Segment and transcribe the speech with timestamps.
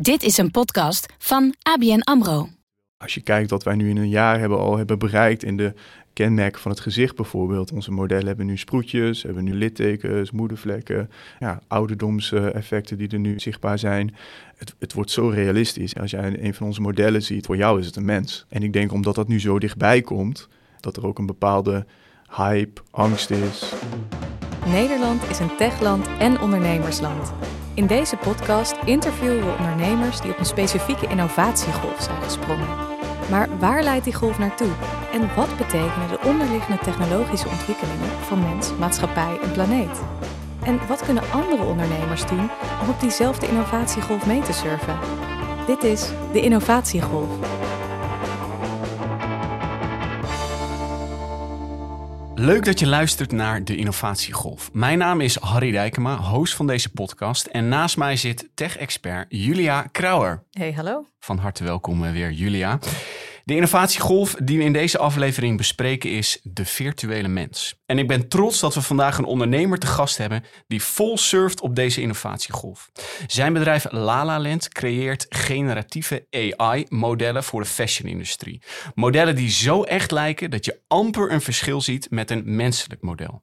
[0.00, 2.48] Dit is een podcast van ABN AMRO.
[2.96, 5.74] Als je kijkt wat wij nu in een jaar hebben, al hebben bereikt in de
[6.12, 7.72] kenmerken van het gezicht bijvoorbeeld.
[7.72, 13.78] Onze modellen hebben nu sproetjes, hebben nu littekens, moedervlekken, ja, ouderdomseffecten die er nu zichtbaar
[13.78, 14.14] zijn.
[14.56, 15.96] Het, het wordt zo realistisch.
[15.96, 18.46] Als jij een van onze modellen ziet, voor jou is het een mens.
[18.48, 20.48] En ik denk omdat dat nu zo dichtbij komt,
[20.80, 21.86] dat er ook een bepaalde
[22.36, 23.72] hype, angst is.
[24.66, 27.32] Nederland is een techland en ondernemersland.
[27.78, 32.68] In deze podcast interviewen we ondernemers die op een specifieke innovatiegolf zijn gesprongen.
[33.30, 34.70] Maar waar leidt die golf naartoe?
[35.12, 40.00] En wat betekenen de onderliggende technologische ontwikkelingen voor mens, maatschappij en planeet?
[40.62, 42.50] En wat kunnen andere ondernemers doen
[42.82, 44.98] om op diezelfde innovatiegolf mee te surfen?
[45.66, 47.28] Dit is de Innovatiegolf.
[52.40, 54.70] Leuk dat je luistert naar de Innovatiegolf.
[54.72, 57.46] Mijn naam is Harry Dijkema, host van deze podcast.
[57.46, 60.42] En naast mij zit tech-expert Julia Krauwer.
[60.50, 61.06] Hey, hallo.
[61.18, 62.78] Van harte welkom eh, weer, Julia.
[63.48, 67.80] De innovatiegolf die we in deze aflevering bespreken is de virtuele mens.
[67.86, 71.60] En ik ben trots dat we vandaag een ondernemer te gast hebben die vol surft
[71.60, 72.90] op deze innovatiegolf.
[73.26, 78.62] Zijn bedrijf LaLaLand creëert generatieve AI-modellen voor de fashion-industrie.
[78.94, 83.42] Modellen die zo echt lijken dat je amper een verschil ziet met een menselijk model.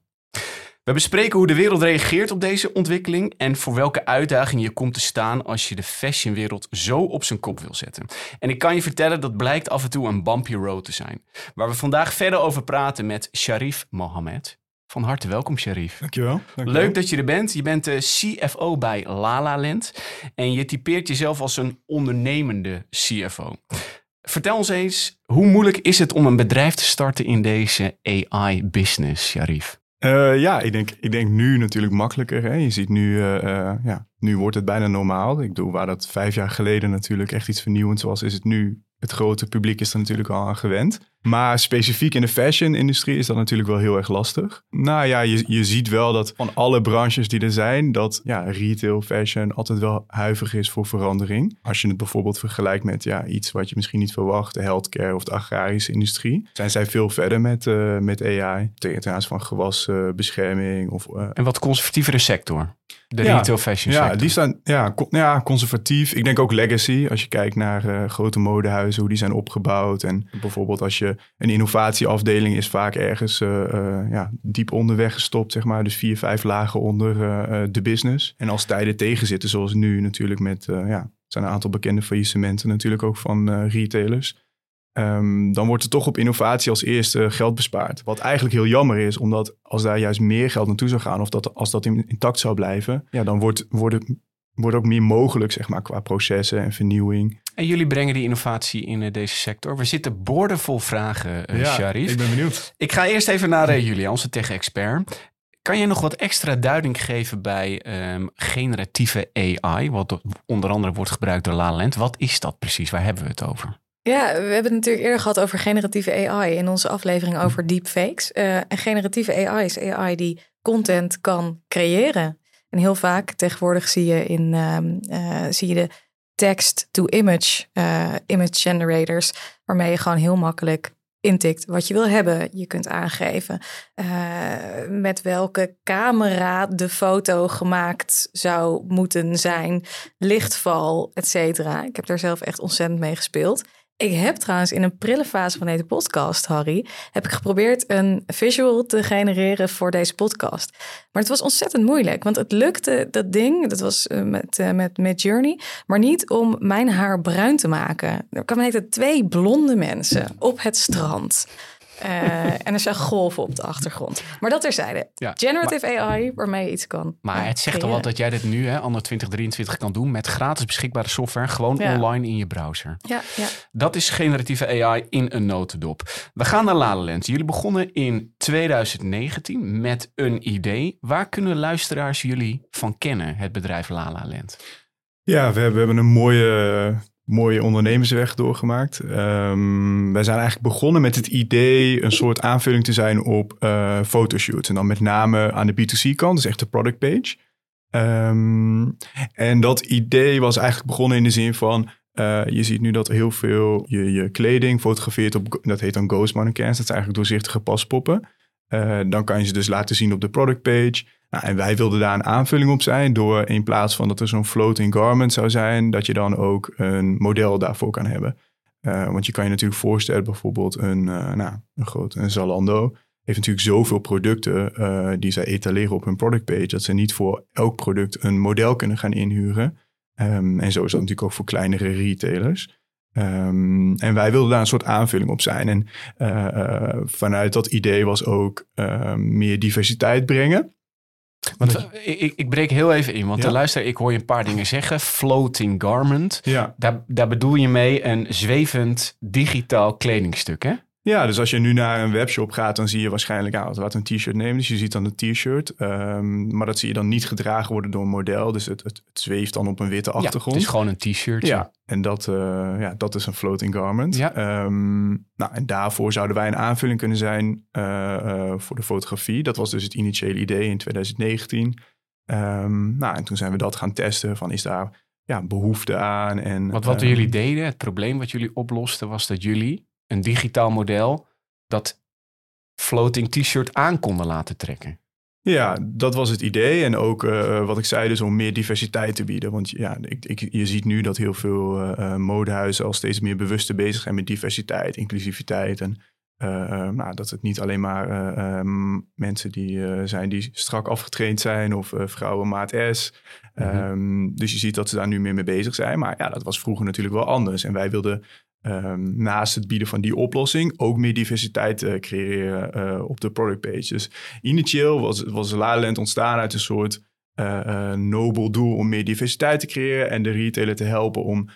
[0.86, 4.94] We bespreken hoe de wereld reageert op deze ontwikkeling en voor welke uitdaging je komt
[4.94, 8.06] te staan als je de fashionwereld zo op zijn kop wil zetten.
[8.38, 11.24] En ik kan je vertellen dat blijkt af en toe een bumpy road te zijn.
[11.54, 14.58] Waar we vandaag verder over praten met Sharif Mohammed.
[14.86, 15.98] Van harte welkom, Sharif.
[15.98, 16.40] Dankjewel.
[16.54, 16.82] Dankjewel.
[16.82, 17.52] Leuk dat je er bent.
[17.52, 19.92] Je bent de CFO bij LaLaLand
[20.34, 23.56] en je typeert jezelf als een ondernemende CFO.
[24.22, 29.28] Vertel ons eens, hoe moeilijk is het om een bedrijf te starten in deze AI-business,
[29.28, 29.84] Sharif?
[30.04, 32.42] Uh, ja, ik denk, ik denk nu natuurlijk makkelijker.
[32.42, 32.54] Hè?
[32.54, 35.42] Je ziet nu, uh, uh, ja, nu wordt het bijna normaal.
[35.42, 38.86] Ik bedoel, waar dat vijf jaar geleden natuurlijk echt iets vernieuwends was, is het nu
[38.98, 41.00] het grote publiek is er natuurlijk al aan gewend.
[41.26, 44.62] Maar specifiek in de fashion-industrie is dat natuurlijk wel heel erg lastig.
[44.70, 48.40] Nou ja, je, je ziet wel dat van alle branches die er zijn, dat ja,
[48.40, 51.58] retail, fashion altijd wel huiverig is voor verandering.
[51.62, 55.14] Als je het bijvoorbeeld vergelijkt met ja, iets wat je misschien niet verwacht, de healthcare
[55.14, 58.70] of de agrarische industrie, zijn zij veel verder met, uh, met AI.
[58.74, 60.90] Ten aanzien van gewasbescherming.
[60.90, 62.74] of, uh, en wat conservatievere sector?
[63.08, 64.18] De ja, retail fashion ja, sector.
[64.18, 66.12] die staan ja, con ja, conservatief.
[66.12, 67.06] Ik denk ook legacy.
[67.10, 70.02] Als je kijkt naar uh, grote modehuizen, hoe die zijn opgebouwd.
[70.02, 75.52] En bijvoorbeeld als je een innovatieafdeling is vaak ergens uh, uh, ja, diep onderweg gestopt,
[75.52, 75.84] zeg maar.
[75.84, 77.14] Dus vier, vijf lagen onder
[77.72, 78.34] de business.
[78.36, 83.02] En als tijden tegenzitten, zoals nu natuurlijk met, ja, zijn een aantal bekende faillissementen natuurlijk
[83.02, 84.44] ook van retailers.
[84.98, 88.02] Um, dan wordt er toch op innovatie als eerste geld bespaard.
[88.02, 91.28] Wat eigenlijk heel jammer is, omdat als daar juist meer geld naartoe zou gaan, of
[91.28, 94.04] dat, als dat intact zou blijven, ja, dan wordt, wordt,
[94.56, 97.40] wordt ook meer mogelijk, zeg maar, qua processen en vernieuwing.
[97.54, 99.76] En jullie brengen die innovatie in uh, deze sector.
[99.76, 102.10] We zitten boordevol vragen, uh, ja, Sharif.
[102.10, 102.74] ik ben benieuwd.
[102.76, 105.30] Ik ga eerst even naar uh, Julia, onze tech-expert.
[105.62, 107.82] Kan je nog wat extra duiding geven bij
[108.14, 111.94] um, generatieve AI, wat onder andere wordt gebruikt door LaLand?
[111.94, 112.90] Wat is dat precies?
[112.90, 113.78] Waar hebben we het over?
[114.02, 118.30] Ja, we hebben het natuurlijk eerder gehad over generatieve AI in onze aflevering over deepfakes.
[118.34, 122.38] Uh, en generatieve AI is AI die content kan creëren.
[122.70, 124.78] En heel vaak tegenwoordig zie je, in, uh,
[125.20, 125.88] uh, zie je de
[126.34, 129.32] text-to-image uh, image generators,
[129.64, 132.48] waarmee je gewoon heel makkelijk intikt wat je wil hebben.
[132.52, 133.60] Je kunt aangeven
[133.94, 134.06] uh,
[134.88, 139.84] met welke camera de foto gemaakt zou moeten zijn,
[140.18, 141.34] lichtval, et.
[141.84, 143.64] Ik heb daar zelf echt ontzettend mee gespeeld.
[143.98, 148.22] Ik heb trouwens in een prille fase van deze podcast, Harry, heb ik geprobeerd een
[148.26, 150.70] visual te genereren voor deze podcast.
[151.12, 154.96] Maar het was ontzettend moeilijk, want het lukte dat ding, dat was met, uh, met,
[154.96, 158.26] met Journey, maar niet om mijn haar bruin te maken.
[158.30, 161.46] Er kwamen twee blonde mensen op het strand.
[162.04, 164.22] Uh, en er zijn golven op de achtergrond.
[164.40, 165.10] Maar dat terzijde.
[165.14, 167.16] Ja, Generative maar, AI, waarmee je iets kan.
[167.20, 170.26] Maar het zegt al wat dat jij dit nu, hè, anno 2023, kan doen met
[170.26, 171.94] gratis beschikbare software, gewoon ja.
[171.94, 172.96] online in je browser.
[172.98, 173.46] Ja, ja.
[173.72, 176.02] Dat is generatieve AI in een notendop.
[176.34, 177.26] We gaan naar LaLaLand.
[177.26, 180.98] Jullie begonnen in 2019 met een idee.
[181.00, 184.58] Waar kunnen luisteraars jullie van kennen, het bedrijf LaLaLand?
[185.22, 186.94] Ja, we hebben, we hebben een mooie
[187.26, 189.00] mooie ondernemersweg doorgemaakt.
[189.04, 194.02] Um, wij zijn eigenlijk begonnen met het idee een soort aanvulling te zijn op uh,
[194.02, 194.68] fotoshoots.
[194.68, 197.36] En dan met name aan de B2C-kant, dus echt de product page.
[197.90, 198.96] Um,
[199.32, 201.88] en dat idee was eigenlijk begonnen in de zin van...
[202.14, 206.08] Uh, je ziet nu dat heel veel je, je kleding fotografeert op, dat heet dan
[206.08, 206.76] ghost mannequins.
[206.76, 208.28] Dat zijn eigenlijk doorzichtige paspoppen.
[208.68, 211.04] Uh, dan kan je ze dus laten zien op de product page.
[211.30, 214.28] Nou, en wij wilden daar een aanvulling op zijn door in plaats van dat er
[214.28, 218.36] zo'n floating garment zou zijn, dat je dan ook een model daarvoor kan hebben.
[218.80, 222.96] Uh, want je kan je natuurlijk voorstellen, bijvoorbeeld een, uh, nou, een groot een Zalando
[223.22, 227.76] heeft natuurlijk zoveel producten die zij etaleren op hun productpage, dat ze niet voor elk
[227.76, 229.78] product een model kunnen gaan inhuren.
[230.20, 232.80] Um, en zo is dat natuurlijk ook voor kleinere retailers.
[233.18, 235.68] Um, en wij wilden daar een soort aanvulling op zijn.
[235.68, 235.86] En
[236.18, 238.66] uh, vanuit dat idee was ook
[239.16, 240.74] meer diversiteit brengen.
[241.58, 243.50] Want ik, ik breek heel even in, want ja.
[243.50, 245.00] luister, ik hoor je een paar dingen zeggen.
[245.00, 246.40] Floating garment.
[246.42, 246.74] Ja.
[246.76, 250.72] Daar, daar bedoel je mee een zwevend digitaal kledingstuk, hè?
[251.08, 253.94] Ja, dus als je nu naar een webshop gaat, dan zie je waarschijnlijk, nou, wat
[253.94, 254.56] een t-shirt nemen.
[254.56, 255.80] Dus je ziet dan een t-shirt.
[255.80, 258.52] Um, maar dat zie je dan niet gedragen worden door een model.
[258.52, 260.44] Dus het, het, het zweeft dan op een witte achtergrond.
[260.44, 261.46] Ja, het is gewoon een t-shirt.
[261.46, 262.34] Ja, en dat, uh,
[262.78, 264.16] ja, dat is een floating garment.
[264.16, 264.64] Ja.
[264.64, 269.42] Um, nou, en daarvoor zouden wij een aanvulling kunnen zijn uh, uh, voor de fotografie.
[269.42, 271.78] Dat was dus het initiële idee in 2019.
[272.24, 276.38] Um, nou, en toen zijn we dat gaan testen van is daar ja, behoefte aan.
[276.38, 280.70] En, wat wat jullie deden, het probleem wat jullie oplosten, was dat jullie een digitaal
[280.70, 281.26] model
[281.66, 282.00] dat
[282.80, 285.00] floating t-shirt aan konden laten trekken.
[285.40, 286.84] Ja, dat was het idee.
[286.84, 289.50] En ook uh, wat ik zei, dus om meer diversiteit te bieden.
[289.50, 293.36] Want ja, ik, ik, je ziet nu dat heel veel uh, modehuizen al steeds meer
[293.36, 295.80] bewuster bezig zijn met diversiteit, inclusiviteit.
[295.80, 295.96] En
[296.42, 301.74] uh, nou, dat het niet alleen maar um, mensen die zijn die strak afgetraind zijn
[301.74, 303.12] of vrouwen maat S.
[303.54, 303.84] Mm -hmm.
[303.84, 305.98] um, dus je ziet dat ze daar nu meer mee bezig zijn.
[305.98, 307.64] Maar ja, dat was vroeger natuurlijk wel anders.
[307.64, 308.24] En wij wilden
[308.68, 313.30] Um, naast het bieden van die oplossing ook meer diversiteit uh, creëren uh, op de
[313.30, 313.88] product page.
[313.88, 314.10] Dus
[314.40, 317.02] initieel was, was Laland ontstaan uit een soort
[317.40, 321.48] uh, nobel doel om meer diversiteit te creëren en de retailer te helpen om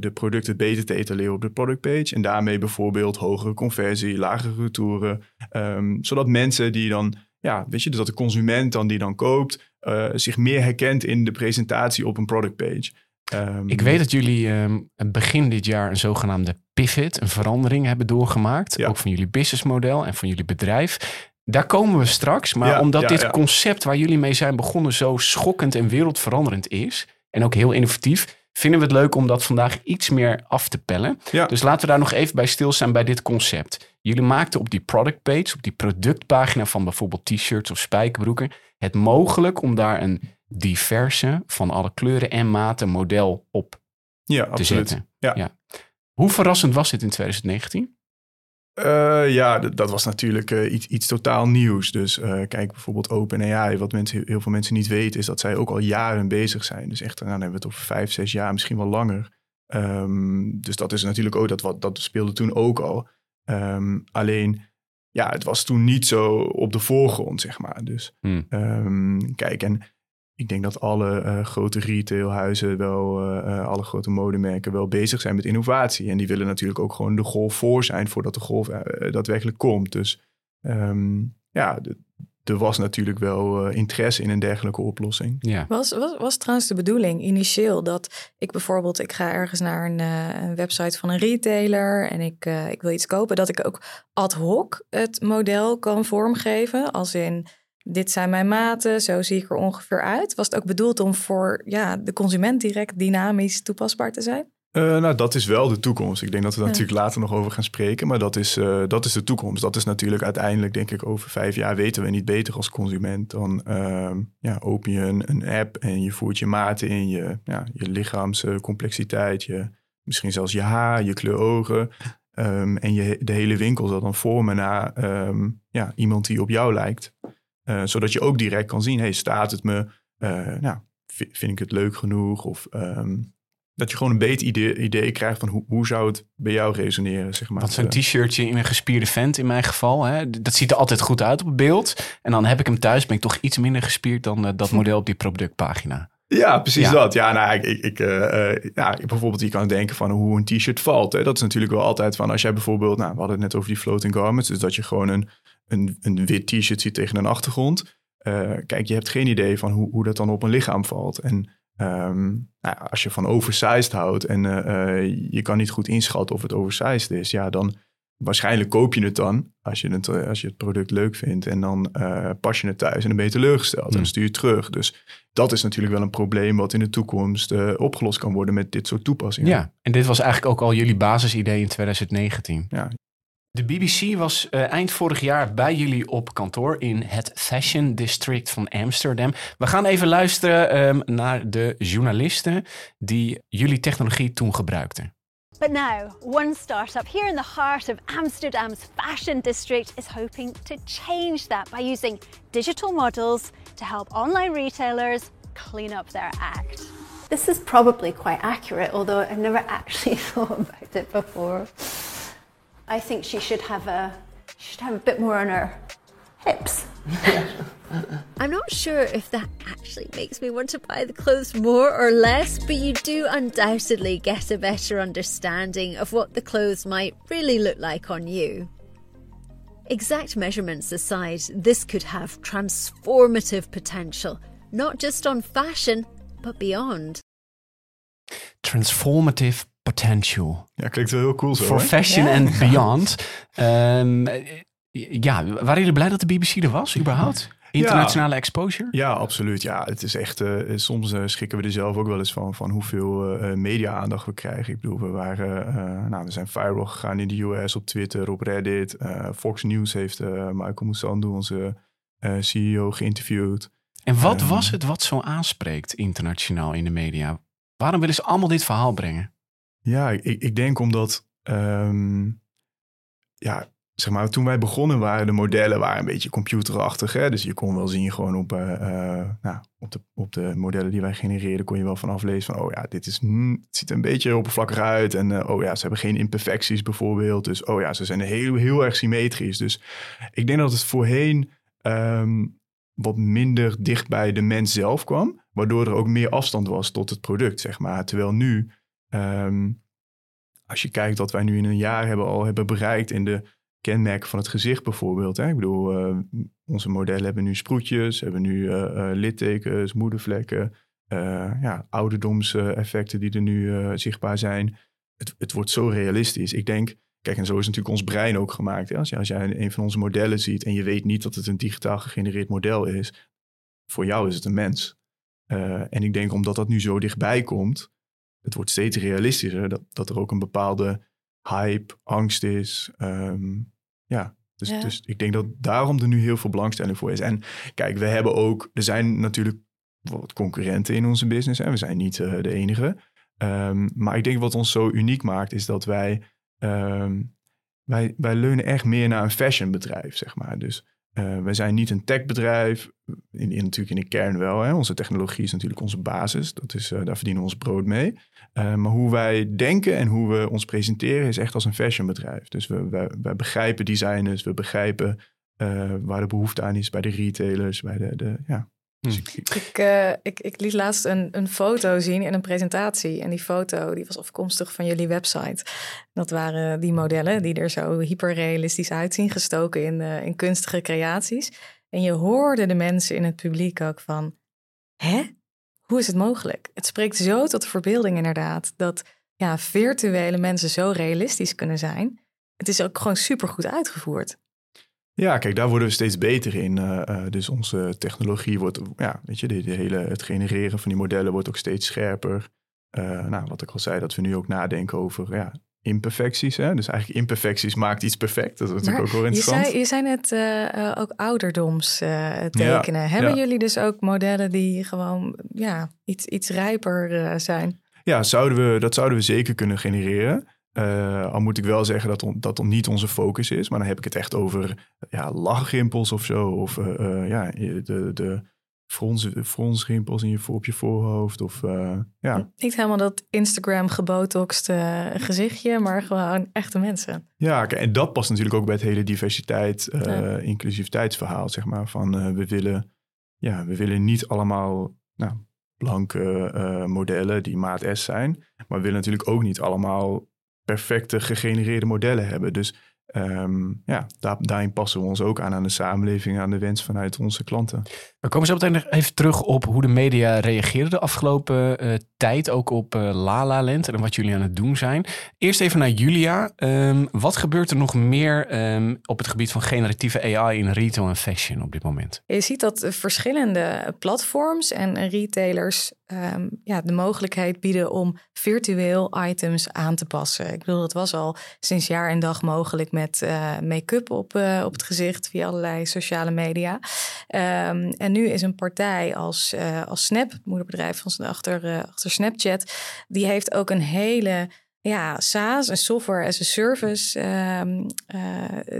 [0.00, 2.14] de producten beter te etaleren op de product page.
[2.14, 5.22] En daarmee bijvoorbeeld hogere conversie, lagere retouren,
[5.56, 9.72] um, zodat mensen die dan, ja, weet je, dat de consument dan die dan koopt,
[10.12, 12.92] zich meer herkent in de presentatie op een product page.
[13.34, 18.06] Um, ik weet dat jullie um, begin dit jaar een zogenaamde pivot, een verandering hebben
[18.06, 18.76] doorgemaakt.
[18.76, 18.88] Ja.
[18.88, 21.28] Ook van jullie businessmodel en van jullie bedrijf.
[21.44, 22.54] Daar komen we straks.
[22.54, 26.68] Maar Ja, omdat ja, dit concept waar jullie mee zijn begonnen zo schokkend en wereldveranderend
[26.68, 27.06] is.
[27.30, 28.38] En ook heel innovatief.
[28.52, 31.20] Vinden we het leuk om dat vandaag iets meer af te pellen.
[31.46, 33.94] Dus laten we daar nog even bij stilstaan bij dit concept.
[34.00, 38.94] Jullie maakten op die product page, op die productpagina van bijvoorbeeld t-shirts of spijkerbroeken, het
[38.94, 43.80] mogelijk om daar een diverse, van alle kleuren en maten model op
[44.24, 44.88] ja, te absoluut.
[44.88, 45.08] zetten.
[45.18, 45.58] Ja.
[46.12, 47.98] Hoe verrassend was dit in 2019?
[48.78, 51.90] Uh, ja, dat was natuurlijk uh, iets, iets totaal nieuws.
[51.90, 53.76] Dus uh, kijk bijvoorbeeld OpenAI.
[53.76, 56.88] Wat mensen, heel veel mensen niet weten is dat zij ook al jaren bezig zijn.
[56.88, 59.38] Dus echt, nou, dan hebben we het over vijf, zes jaar, misschien wel langer.
[59.74, 63.08] Um, dus dat is natuurlijk ook, dat, wat, dat speelde toen ook al.
[63.44, 64.62] Um, alleen,
[65.10, 67.84] ja, het was toen niet zo op de voorgrond, zeg maar.
[67.84, 68.46] Dus Hmm.
[68.50, 69.82] um, kijk, en
[70.40, 75.34] ik denk dat alle uh, grote retailhuizen wel, uh, alle grote modemerken wel bezig zijn
[75.34, 76.10] met innovatie.
[76.10, 79.58] En die willen natuurlijk ook gewoon de golf voor zijn voordat de golf uh, daadwerkelijk
[79.58, 79.92] komt.
[79.92, 80.20] Dus
[80.62, 81.78] um, ja,
[82.44, 85.36] er was natuurlijk wel uh, interesse in een dergelijke oplossing.
[85.38, 85.64] Ja.
[85.68, 89.98] Was, was, was trouwens de bedoeling initieel dat ik bijvoorbeeld, ik ga ergens naar een,
[89.98, 93.66] uh, een website van een retailer en ik, uh, ik wil iets kopen, dat ik
[93.66, 93.82] ook
[94.12, 97.46] ad hoc het model kan vormgeven, als in
[97.82, 100.34] dit zijn mijn maten, zo zie ik er ongeveer uit.
[100.34, 104.46] Was het ook bedoeld om voor ja, de consument direct dynamisch toepasbaar te zijn?
[104.72, 106.22] Uh, nou, dat is wel de toekomst.
[106.22, 106.74] Ik denk dat we daar ja.
[106.74, 108.06] natuurlijk later nog over gaan spreken.
[108.06, 109.62] Maar dat is, uh, dat is de toekomst.
[109.62, 113.30] Dat is natuurlijk uiteindelijk, denk ik, over vijf jaar weten we niet beter als consument.
[113.30, 117.38] Dan uh, ja, open je een, een, app en je voert je maten in, je,
[117.44, 119.68] ja, je lichaamscomplexiteit, je,
[120.02, 121.90] misschien zelfs je haar, je kleur ogen.
[122.34, 126.48] Um, en je, de hele winkel zal dan vormen naar um, ja, iemand die op
[126.48, 127.14] jou lijkt.
[127.64, 129.86] Uh, zodat je ook direct kan zien, hey, staat het me,
[130.60, 132.44] nou, vind ik het leuk genoeg?
[132.44, 133.34] Of um,
[133.74, 136.74] dat je gewoon een beter idee, idee krijgt van hoe, hoe zou het bij jou
[136.74, 137.60] resoneren, zeg maar.
[137.60, 141.00] Want zo'n t-shirtje in een gespierde vent in mijn geval, hè, dat ziet er altijd
[141.00, 142.18] goed uit op het beeld.
[142.22, 144.70] En dan heb ik hem thuis, ben ik toch iets minder gespierd dan uh, dat
[144.70, 146.10] model op die productpagina.
[146.26, 146.92] Ja, precies ja.
[146.92, 147.12] dat.
[147.12, 150.44] Ja, nou, ik, ik, ik uh, uh, ja, bijvoorbeeld, je kan denken van hoe een
[150.44, 151.12] t-shirt valt.
[151.12, 151.22] Hè.
[151.22, 153.68] Dat is natuurlijk wel altijd van als jij bijvoorbeeld, nou, we hadden het net over
[153.68, 155.28] die floating garments, dus dat je gewoon een,
[155.70, 157.98] een, een wit t-shirt ziet tegen een achtergrond.
[158.26, 161.18] Uh, kijk, je hebt geen idee van hoe, hoe dat dan op een lichaam valt.
[161.18, 161.50] En
[161.82, 166.36] Um, nou, als je van oversized houdt en uh, uh, je kan niet goed inschatten
[166.36, 167.74] of het oversized is, ja, dan
[168.16, 171.60] waarschijnlijk koop je het dan als je het, als je het product leuk vindt en
[171.60, 171.90] dan
[172.40, 173.90] pas je het thuis en dan ben je teleurgesteld mm.
[173.90, 174.70] en dan stuur je het terug.
[174.70, 178.72] Dus dat is natuurlijk wel een probleem wat in de toekomst opgelost kan worden met
[178.72, 179.50] dit soort toepassingen.
[179.50, 182.66] Ja, en dit was eigenlijk ook al jullie basisidee in 2019.
[182.68, 182.90] Ja.
[183.52, 188.50] De BBC was uh, eind vorig jaar bij jullie op kantoor in het Fashion District
[188.50, 189.32] van Amsterdam.
[189.58, 192.64] We gaan even luisteren um, naar de journalisten
[192.98, 195.14] die jullie technologie toen gebruikten.
[195.58, 200.74] But now, one startup here in the heart of Amsterdam's fashion district is hoping to
[200.84, 206.88] change that by using digital models to help online retailers clean up their act.
[207.28, 211.66] This is probably quite accurate, although I've never actually thought about it before.
[212.90, 214.12] I think she should have a
[214.58, 215.72] should have a bit more on her
[216.44, 216.84] hips.
[218.38, 222.10] I'm not sure if that actually makes me want to buy the clothes more or
[222.10, 227.60] less, but you do undoubtedly get a better understanding of what the clothes might really
[227.60, 228.68] look like on you.
[229.86, 234.40] Exact measurements aside, this could have transformative potential,
[234.72, 236.06] not just on fashion,
[236.42, 237.20] but beyond.
[238.64, 240.68] Transformative potential.
[240.74, 241.64] Ja, klinkt wel heel cool zo.
[241.64, 241.82] For hè?
[241.84, 242.34] fashion Ja.
[242.34, 243.16] and beyond.
[243.52, 244.26] Ehm,
[245.20, 247.48] ja, waren jullie blij dat de BBC er was, überhaupt?
[247.72, 248.88] Internationale exposure?
[248.90, 249.62] Ja, absoluut.
[249.62, 250.40] Ja, het is echt.
[250.40, 254.26] eh, soms eh, schrikken we er zelf ook wel eens van, van hoeveel eh, media-aandacht
[254.26, 254.72] we krijgen.
[254.74, 258.30] Ik bedoel, we waren, eh, nou, we zijn viral gegaan in de US, op Twitter,
[258.30, 258.94] op Reddit.
[258.94, 261.76] Eh, Fox News heeft eh, Michael Moussandu, onze
[262.18, 263.70] eh, CEO, geïnterviewd.
[264.04, 264.48] En wat Ehm.
[264.48, 267.38] was het wat zo aanspreekt internationaal in de media?
[267.76, 269.32] Waarom willen ze allemaal dit verhaal brengen?
[269.80, 272.30] Ja, ik, ik denk omdat, ehm,
[273.34, 273.68] ja,
[274.00, 277.12] zeg maar, toen wij begonnen waren de modellen waren een beetje computerachtig.
[277.12, 277.30] Hè?
[277.30, 280.90] Dus je kon wel zien gewoon op, eh, eh, nou, op, de, op de modellen
[280.90, 283.76] die wij genereerden, kon je wel vanaf lezen van, oh ja, dit is, hmm, het
[283.76, 285.14] ziet er een beetje oppervlakkig uit.
[285.14, 287.44] En eh, oh ja, ze hebben geen imperfecties bijvoorbeeld.
[287.44, 289.58] Dus oh ja, ze zijn heel, heel erg symmetrisch.
[289.58, 289.82] Dus
[290.32, 292.46] ik denk dat het voorheen ehm,
[292.94, 295.40] wat minder dicht bij de mens zelf kwam.
[295.52, 298.04] Waardoor er ook meer afstand was tot het product, zeg maar.
[298.04, 298.70] Terwijl nu,
[299.10, 299.70] ehm,
[300.66, 303.42] als je kijkt wat wij nu in een jaar hebben al hebben bereikt in de
[303.80, 305.36] kenmerken van het gezicht bijvoorbeeld.
[305.36, 305.48] Hè?
[305.48, 306.18] Ik bedoel, eh,
[306.64, 310.74] onze modellen hebben nu sproetjes, hebben nu eh, eh, littekens, moedervlekken.
[311.06, 314.76] eh ja, ouderdomseffecten die er nu zichtbaar zijn.
[315.16, 316.52] Het, het wordt zo realistisch.
[316.52, 318.88] Ik denk, kijk, en zo is natuurlijk ons brein ook gemaakt.
[318.88, 318.96] Hè?
[318.96, 321.56] Als, als jij een van onze modellen ziet en je weet niet dat het een
[321.56, 323.30] digitaal gegenereerd model is,
[323.86, 324.98] voor jou is het een mens.
[325.90, 327.92] En ik denk omdat dat nu zo dichtbij komt,
[328.40, 331.08] het wordt steeds realistischer dat, dat er ook een bepaalde
[331.48, 332.90] hype, angst is.
[332.96, 333.58] Ehm,
[334.04, 334.80] ja, dus, Ja.
[334.80, 337.20] dus ik denk dat daarom er nu heel veel belangstelling voor is.
[337.20, 337.42] En
[337.74, 339.58] kijk, we hebben ook, er zijn natuurlijk
[340.00, 341.58] wat concurrenten in onze business.
[341.58, 341.70] Hè?
[341.70, 342.96] We zijn niet eh, de enige.
[343.36, 346.22] Ehm, maar ik denk wat ons zo uniek maakt, is dat wij,
[346.58, 347.22] ehm,
[347.84, 350.58] wij, wij leunen echt meer naar een fashionbedrijf, zeg maar.
[350.58, 352.90] Dus eh, wij zijn niet een techbedrijf,
[353.30, 354.62] in, in, natuurlijk in de kern wel.
[354.62, 354.74] Hè?
[354.74, 358.18] Onze technologie is natuurlijk onze basis, dat is, eh, daar verdienen we ons brood mee.
[358.54, 362.48] Uh, maar hoe wij denken en hoe we ons presenteren is echt als een fashionbedrijf.
[362.48, 362.88] Dus we,
[363.22, 365.18] wij begrijpen designers, we begrijpen
[366.02, 368.68] waar de behoefte aan is bij de retailers, bij de, de ja.
[369.00, 369.08] Hm.
[369.08, 372.40] Dus ik, ik, Ik, uh, ik, ik, liet laatst een, een foto zien in een
[372.40, 373.22] presentatie.
[373.22, 375.64] En die foto die was afkomstig van jullie website.
[376.12, 381.52] Dat waren die modellen die er zo hyperrealistisch uitzien, gestoken in, uh, in kunstige creaties.
[381.88, 384.36] En je hoorde de mensen in het publiek ook van,
[384.96, 385.38] hè?
[385.80, 386.70] Hoe is het mogelijk?
[386.74, 389.02] Het spreekt zo tot de verbeelding inderdaad, dat
[389.36, 392.20] ja, virtuele mensen zo realistisch kunnen zijn.
[392.56, 394.36] Het is ook gewoon supergoed uitgevoerd.
[395.20, 396.76] Ja, kijk, daar worden we steeds beter in.
[396.76, 400.88] Uh, uh, dus onze technologie wordt, ja, weet je, de, de, hele, het genereren van
[400.90, 402.48] die modellen wordt ook steeds scherper.
[402.98, 406.56] Uh, nou, wat ik al zei, dat we nu ook nadenken over ja, imperfecties.
[406.56, 406.74] Hè?
[406.74, 408.58] Dus eigenlijk imperfecties maakt iets perfect.
[408.58, 409.64] Dat is natuurlijk ook wel interessant.
[409.64, 411.96] Je zei, je zei net uh, ook ouderdoms
[412.50, 413.00] tekenen.
[413.00, 413.36] Ja, Hebben ja.
[413.36, 417.80] jullie dus ook modellen die gewoon ja, iets, iets rijper zijn?
[418.02, 420.48] Ja, zouden we, dat zouden we zeker kunnen genereren.
[420.72, 423.68] Uh, al moet ik wel zeggen dat on, dat on niet onze focus is.
[423.68, 426.48] Maar dan heb ik het echt over ja, lachrimpels of zo.
[426.48, 428.42] Of uh, ja, de, de
[428.86, 431.40] frons, fronsrimpels in je, op je voorhoofd.
[431.40, 431.60] Of,
[432.18, 432.50] ja.
[432.56, 437.28] Niet helemaal dat Instagram gebotoxte gezichtje, maar gewoon echte mensen.
[437.36, 440.38] Ja, en dat past natuurlijk ook bij het hele diversiteit, ja.
[440.38, 441.48] inclusiviteitsverhaal.
[441.48, 442.92] Zeg maar, van we, willen,
[443.36, 444.98] ja, we willen niet allemaal...
[445.14, 445.32] Nou,
[445.76, 448.44] blanke modellen die maat S zijn.
[448.68, 450.28] Maar we willen natuurlijk ook niet allemaal
[450.70, 452.52] perfecte gegenereerde modellen hebben.
[452.52, 452.74] Dus
[453.12, 456.84] um, ja, daar, daarin passen we ons ook aan aan de samenleving, aan de wens
[456.84, 457.82] vanuit onze klanten.
[458.20, 461.94] We komen zo meteen nog even terug op hoe de media reageerden de afgelopen uh,
[462.16, 465.04] tijd, ook op uh, La La Land en wat jullie aan het doen zijn.
[465.38, 466.50] Eerst even naar Julia.
[466.56, 471.08] Um, wat gebeurt er nog meer um, op het gebied van generatieve AI in retail
[471.08, 472.22] en fashion op dit moment?
[472.26, 475.92] Je ziet dat verschillende platforms en retailers
[476.64, 480.52] ja, de mogelijkheid bieden om virtueel items aan te passen.
[480.52, 484.62] Ik bedoel, dat was al sinds jaar en dag mogelijk met uh, make-up op, uh,
[484.64, 486.72] op het gezicht via allerlei sociale media.
[486.74, 492.10] Um, en nu is een partij als, uh, als Snap, het moederbedrijf van achter, achter
[492.10, 492.72] Snapchat,
[493.08, 494.48] die heeft ook een hele
[494.80, 497.86] ja, SaaS, een software as a service um,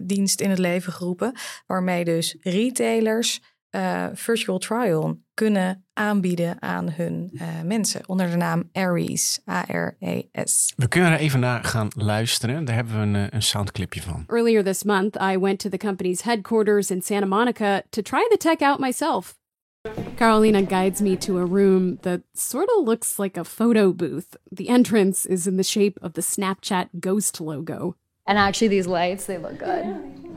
[0.02, 1.32] dienst in het leven geroepen,
[1.66, 8.68] waarmee dus retailers uh, virtual trial kunnen aanbieden aan hun uh, mensen onder de naam
[8.72, 10.72] Aries, A-R-E-S.
[10.76, 12.64] We kunnen er even naar gaan luisteren.
[12.64, 14.24] Daar hebben we een, eh, een soundclipje van.
[14.26, 18.36] Earlier this month, I went to the company's headquarters in Santa Monica to try the
[18.36, 19.38] tech out myself.
[20.16, 24.36] Carolina guides me to a room that sort of looks like a photo booth.
[24.56, 27.96] The entrance is in the shape of the Snapchat ghost logo.
[28.26, 30.29] And actually, these lights, they look good.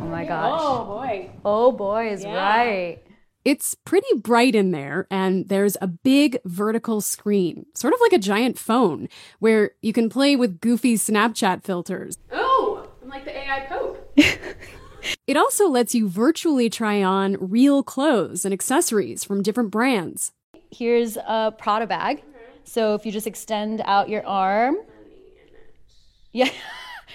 [0.00, 0.60] Oh my oh, gosh.
[0.62, 1.30] Oh boy.
[1.44, 2.34] Oh boy is yeah.
[2.34, 3.02] right.
[3.44, 8.18] It's pretty bright in there, and there's a big vertical screen, sort of like a
[8.18, 12.18] giant phone, where you can play with goofy Snapchat filters.
[12.30, 14.12] Oh, I'm like the AI Pope.
[15.26, 20.32] it also lets you virtually try on real clothes and accessories from different brands.
[20.70, 22.22] Here's a Prada bag.
[22.64, 24.76] So if you just extend out your arm,
[26.32, 26.50] yeah.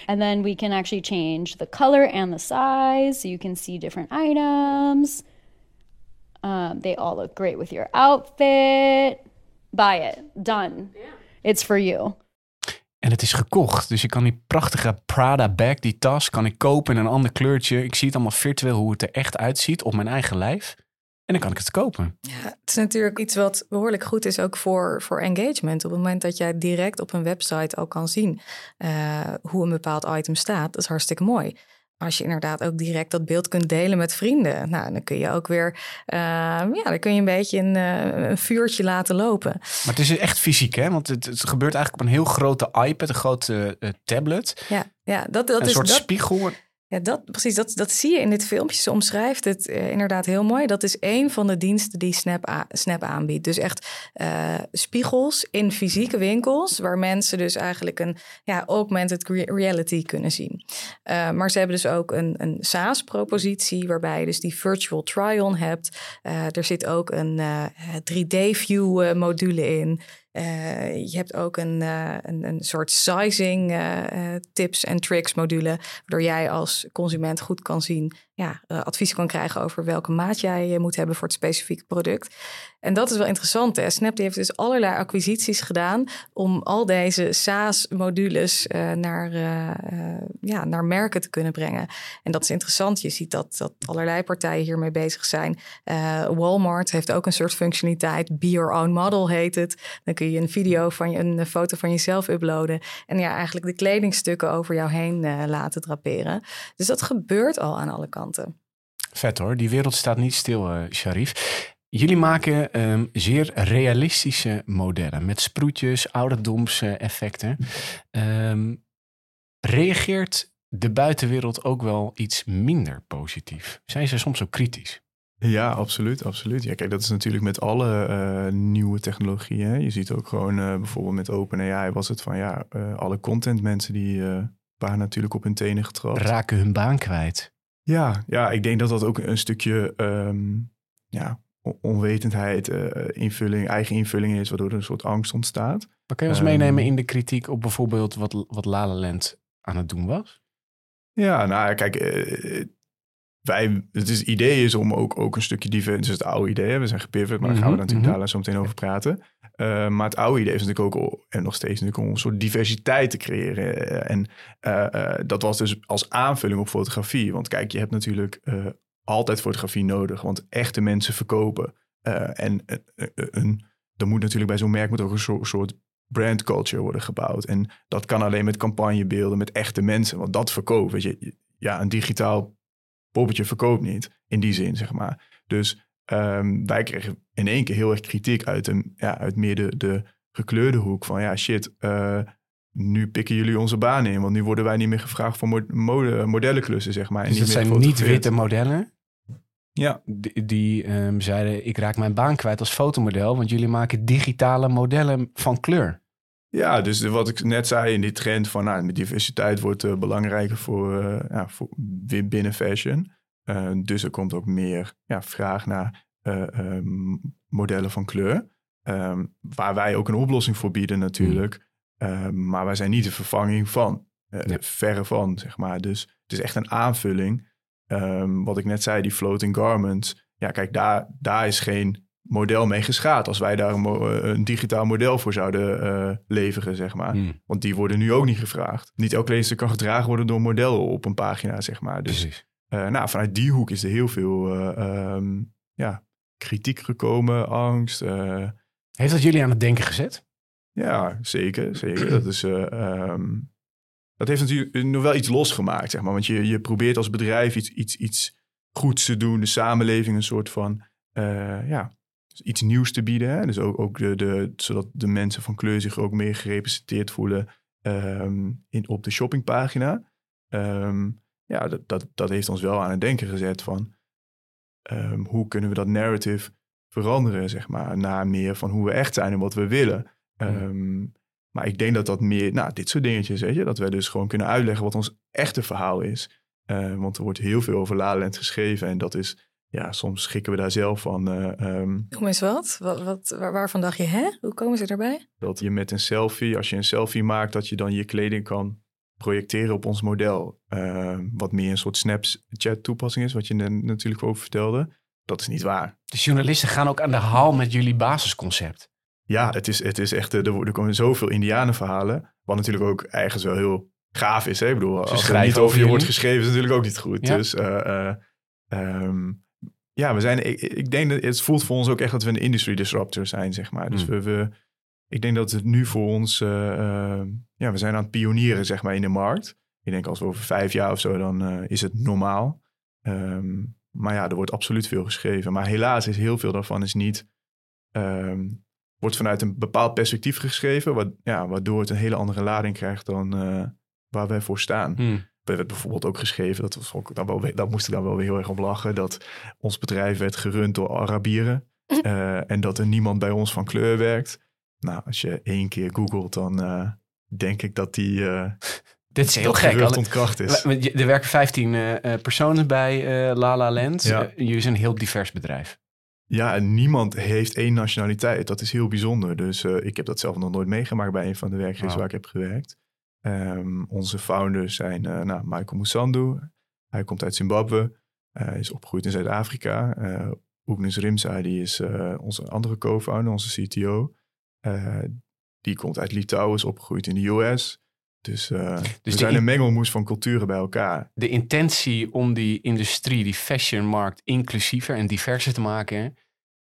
[0.06, 3.78] And then we can actually change the color and the size so you can see
[3.78, 5.22] different items.
[6.42, 9.18] Um, they all look great with your outfit.
[9.70, 10.18] Buy it.
[10.34, 10.90] Done.
[10.94, 11.12] Yeah.
[11.42, 12.14] It's for you.
[12.98, 13.88] En het is gekocht.
[13.88, 17.32] Dus je kan die prachtige Prada bag, die tas, kan ik kopen in een ander
[17.32, 17.84] kleurtje.
[17.84, 20.76] Ik zie het allemaal virtueel hoe het er echt uitziet op mijn eigen lijf.
[21.24, 22.18] En dan kan ik het kopen.
[22.20, 25.84] Ja, het is natuurlijk iets wat behoorlijk goed is ook voor, voor engagement.
[25.84, 28.40] Op het moment dat jij direct op een website al kan zien
[28.78, 31.56] uh, hoe een bepaald item staat, dat is hartstikke mooi.
[31.96, 34.70] Als je inderdaad ook direct dat beeld kunt delen met vrienden.
[34.70, 35.72] Nou, dan kun je ook weer,
[36.06, 39.52] uh, ja, dan kun je een beetje een, uh, een, vuurtje laten lopen.
[39.58, 40.90] Maar het is echt fysiek, hè?
[40.90, 44.64] Want het, het gebeurt eigenlijk op een heel grote iPad, een grote tablet.
[44.68, 46.50] Ja, ja dat, dat een is soort dat, spiegel.
[46.88, 47.54] Ja, dat, precies.
[47.54, 48.82] Dat, dat zie je in dit filmpje.
[48.82, 50.66] Ze omschrijft het uh, inderdaad heel mooi.
[50.66, 53.44] Dat is een van de diensten die Snap, Snap aanbiedt.
[53.44, 60.02] Dus echt uh, spiegels in fysieke winkels, waar mensen dus eigenlijk een ja, augmented reality
[60.02, 60.64] kunnen zien.
[61.04, 65.56] Uh, maar ze hebben dus ook een, een SaaS-propositie, waarbij je dus die virtual try-on
[65.56, 65.98] hebt.
[66.50, 67.40] er zit ook een
[68.12, 70.00] 3D-view module in.
[70.36, 75.78] Uh, je hebt ook een, uh, een, een, soort sizing uh, tips en tricks module,
[76.06, 80.40] waardoor jij als consument goed kan zien ja, uh, advies kan krijgen over welke maat
[80.40, 82.34] jij moet hebben voor het specifieke product.
[82.80, 83.76] En dat is wel interessant.
[83.76, 83.90] Hè?
[83.90, 89.32] Snap heeft dus allerlei acquisities gedaan om al deze SaaS-modules uh, naar,
[90.40, 91.86] ja, naar merken te kunnen brengen.
[92.22, 93.00] En dat is interessant.
[93.00, 95.58] Je ziet dat, dat allerlei partijen hiermee bezig zijn.
[96.34, 98.38] Walmart heeft ook een soort functionaliteit.
[98.38, 100.00] Be Your Own Model heet het.
[100.04, 102.80] Dan kun je een video van je, een foto van jezelf uploaden.
[103.06, 106.42] En ja, eigenlijk de kledingstukken over jou heen laten draperen.
[106.76, 108.23] Dus dat gebeurt al aan alle kanten.
[109.12, 111.32] Vet hoor, die wereld staat niet stil, uh, Sharif.
[111.88, 117.58] Jullie maken um, zeer realistische modellen met sproetjes, ouderdomseffecten.
[118.10, 118.84] Um,
[119.60, 123.80] reageert de buitenwereld ook wel iets minder positief?
[123.86, 125.02] Zijn ze soms ook kritisch?
[125.38, 126.62] Ja, absoluut, absoluut.
[126.62, 129.80] Ja, kijk, dat is natuurlijk met alle uh, nieuwe technologieën.
[129.80, 133.92] Je ziet ook gewoon uh, bijvoorbeeld met OpenAI was het van ja, uh, alle contentmensen
[133.92, 134.22] die
[134.78, 136.20] waren natuurlijk op hun tenen getrapt.
[136.20, 137.53] Raken hun baan kwijt.
[137.84, 140.72] Ja, ja, ik denk dat dat ook een stukje um,
[141.06, 141.40] ja,
[141.80, 145.86] onwetendheid, uh, invulling, eigen invulling is, waardoor er een soort angst ontstaat.
[146.06, 148.94] Maar kun je ons um, meenemen in de kritiek op bijvoorbeeld wat, wat La La
[148.94, 150.42] Land aan het doen was?
[151.12, 152.64] Ja, nou kijk, uh,
[153.40, 156.78] wij, het, is, idee is om ook, ook een stukje diversiteit, dus het oude idee,
[156.78, 158.18] we zijn gepivot, maar daar gaan we natuurlijk mm -hmm.
[158.18, 159.22] daar zo meteen over praten.
[159.56, 162.40] Uh, maar het oude idee is natuurlijk ook, en nog steeds natuurlijk om een soort
[162.40, 164.08] diversiteit te creëren.
[164.08, 164.26] En
[164.60, 167.32] uh, uh, dat was dus als aanvulling op fotografie.
[167.32, 168.40] Want kijk, je hebt natuurlijk
[169.04, 171.74] altijd fotografie nodig, want echte mensen verkopen.
[172.32, 172.64] en
[173.14, 173.64] een,
[173.96, 175.74] er moet natuurlijk bij zo'n merk moet ook een soort, soort
[176.06, 177.44] brand culture worden gebouwd.
[177.44, 180.92] En dat kan alleen met campagnebeelden, met echte mensen, want dat verkoopt.
[180.92, 182.56] Weet je, ja, een digitaal
[183.10, 185.42] poppetje verkoopt niet in die zin, zeg maar.
[185.46, 189.54] Dus um, wij kregen in één keer heel erg kritiek uit, een, ja, uit meer
[189.54, 191.04] de, de gekleurde hoek.
[191.04, 192.20] Van ja, shit, uh,
[192.72, 194.20] nu pikken jullie onze baan in.
[194.20, 197.22] Want nu worden wij niet meer gevraagd voor mode, modellenklussen, zeg maar.
[197.22, 198.92] Dus en niet het zijn niet witte modellen?
[199.72, 200.02] Ja.
[200.04, 203.36] Die, die um, zeiden, ik raak mijn baan kwijt als fotomodel.
[203.36, 206.02] Want jullie maken digitale modellen van kleur.
[206.48, 209.94] Ja, dus wat ik net zei in die trend van nou, de diversiteit wordt uh,
[209.94, 211.68] belangrijker voor, uh, ja, voor
[212.24, 213.12] binnen fashion.
[213.44, 218.52] Uh, dus er komt ook meer ja, vraag naar um, modellen van kleur.
[218.82, 221.68] Um, waar wij ook een oplossing voor bieden natuurlijk.
[221.98, 222.48] Mm.
[222.48, 224.06] Maar wij zijn niet de vervanging van.
[224.28, 224.58] Nee.
[224.60, 225.80] Verre van, zeg maar.
[225.80, 227.48] Dus Het is echt een aanvulling.
[227.86, 230.28] Ehm, wat ik net zei, die floating garments.
[230.36, 233.28] Ja, kijk, daar, daar is geen model mee geschaad.
[233.28, 237.12] Als wij daar een, eh, een digitaal model voor zouden eh, leveren, zeg maar.
[237.12, 237.42] Hmm.
[237.46, 238.92] Want die worden nu ook niet gevraagd.
[238.94, 242.02] Niet elk kledingsstuk kan gedragen worden door een model op een pagina, zeg maar.
[242.02, 242.46] Dus Precies.
[242.74, 246.04] Eh, nou, vanuit die hoek is er heel veel eh, ehm, ja,
[246.36, 248.02] kritiek gekomen, angst.
[248.02, 248.48] eh,
[248.90, 250.26] Heeft dat jullie aan het denken gezet?
[250.72, 251.76] ja, zeker.
[251.76, 252.10] zeker.
[252.10, 253.40] Dat, is, eh, ehm,
[254.16, 256.12] dat heeft natuurlijk nog wel iets losgemaakt, zeg maar.
[256.12, 258.36] Want je, je probeert als bedrijf iets, iets, iets
[258.72, 259.40] goeds te doen.
[259.40, 260.82] De samenleving een soort van,
[261.66, 261.96] ja,
[262.42, 263.28] iets nieuws te bieden.
[263.28, 263.46] Hè?
[263.46, 267.48] Dus ook, ook de, de, zodat de mensen van kleur zich ook meer gerepresenteerd voelen
[267.80, 270.12] ehm, in, op de shoppingpagina.
[270.48, 271.10] Ehm,
[271.44, 273.94] ja, dat, dat, dat heeft ons wel aan het denken gezet van...
[274.82, 276.50] ehm, hoe kunnen we dat narrative
[276.88, 280.10] veranderen, zeg maar, naar meer van hoe we echt zijn en wat we willen.
[280.36, 281.00] Ehm,
[281.50, 284.08] maar ik denk dat dat meer, nou, dit soort dingetjes, weet je, dat we dus
[284.08, 286.42] gewoon kunnen uitleggen wat ons echte verhaal is.
[286.64, 289.92] Eh, want er wordt heel veel over La La Land geschreven en dat is, ja,
[289.92, 291.28] soms schrikken we daar zelf van.
[291.28, 292.76] ehm, Noem eens wat.
[292.80, 294.30] wat, wat waar, waarvan dacht je, hè?
[294.40, 295.28] Hoe komen ze erbij?
[295.38, 298.44] dat je met een selfie, als je een selfie maakt, dat je dan je kleding
[298.44, 298.82] kan
[299.16, 300.60] projecteren op ons model.
[300.68, 304.96] Ehm, wat meer een soort Snapchat toepassing is, wat je natuurlijk over vertelde.
[305.24, 305.98] Dat is niet waar.
[306.04, 308.92] De journalisten gaan ook aan de haal met jullie basisconcept.
[309.22, 312.34] Ja, het is, het is echt, eh, er, worden- er komen zoveel indianenverhalen.
[312.42, 314.60] Wat natuurlijk ook ergens wel heel gaaf is.
[314.60, 314.68] Hè?
[314.68, 317.26] Ik bedoel, als er niet over je wordt geschreven, is natuurlijk ook niet goed.
[317.26, 317.36] Ja.
[317.36, 318.14] Dus eh, eh,
[318.68, 319.32] ehm,
[319.92, 322.28] ja, we zijn, ik, ik denk dat het voelt voor ons ook echt dat we
[322.28, 323.90] een industry disruptor zijn, zeg maar.
[323.90, 324.10] Dus Hmm.
[324.10, 324.48] we, we,
[325.14, 328.66] ik denk dat het nu voor ons, eh, eh, ja, we zijn aan het pionieren,
[328.66, 329.56] zeg maar, in de markt.
[329.82, 332.62] Ik denk als we over vijf jaar of zo, dan eh, is het normaal.
[333.00, 335.52] Ehm, maar ja, er wordt absoluut veel geschreven.
[335.52, 337.28] Maar helaas is heel veel daarvan is niet,
[337.90, 338.48] ehm,
[338.96, 343.06] wordt vanuit een bepaald perspectief geschreven, wat, ja, waardoor het een hele andere lading krijgt
[343.06, 343.30] dan
[344.08, 344.94] waar wij voor staan.
[344.96, 345.26] Hmm.
[345.42, 348.16] Er werd bijvoorbeeld ook geschreven, dat, was ook, dan wel, daar moest ik dan wel
[348.16, 349.26] weer heel erg om lachen, dat
[349.58, 351.68] ons bedrijf werd gerund door Arabieren
[352.46, 354.42] en dat er niemand bij ons van kleur werkt.
[354.84, 356.90] Nou, als je één keer googelt, dan eh,
[357.26, 358.50] denk ik dat die eh
[359.08, 359.96] Dit is heel gek.
[359.96, 360.64] ontkracht is.
[360.64, 364.02] Er werken 15 eh, personen bij La La Land.
[364.02, 364.30] Ja.
[364.36, 365.80] Jullie zijn een heel divers bedrijf.
[366.24, 368.46] Ja, en niemand heeft één nationaliteit.
[368.46, 369.36] Dat is heel bijzonder.
[369.36, 372.10] Dus ik heb dat zelf nog nooit meegemaakt bij een van de werkgevers waar ik
[372.10, 372.78] heb gewerkt.
[373.20, 376.38] Ehm, onze founders zijn nou, Michael Musandu.
[376.88, 377.96] Hij komt uit Zimbabwe.
[378.32, 379.96] Hij is opgegroeid in Zuid-Afrika.
[380.66, 381.80] Oegnes Rimsa, die is
[382.16, 384.14] onze andere co-founder, onze CTO.
[384.64, 384.98] Eh,
[385.60, 387.78] die komt uit Litouwen, is opgegroeid in de US.
[388.20, 391.10] Dus, eh, we zijn een mengelmoes van culturen bij elkaar.
[391.14, 396.16] De intentie om die industrie, die fashionmarkt, inclusiever en diverser te maken,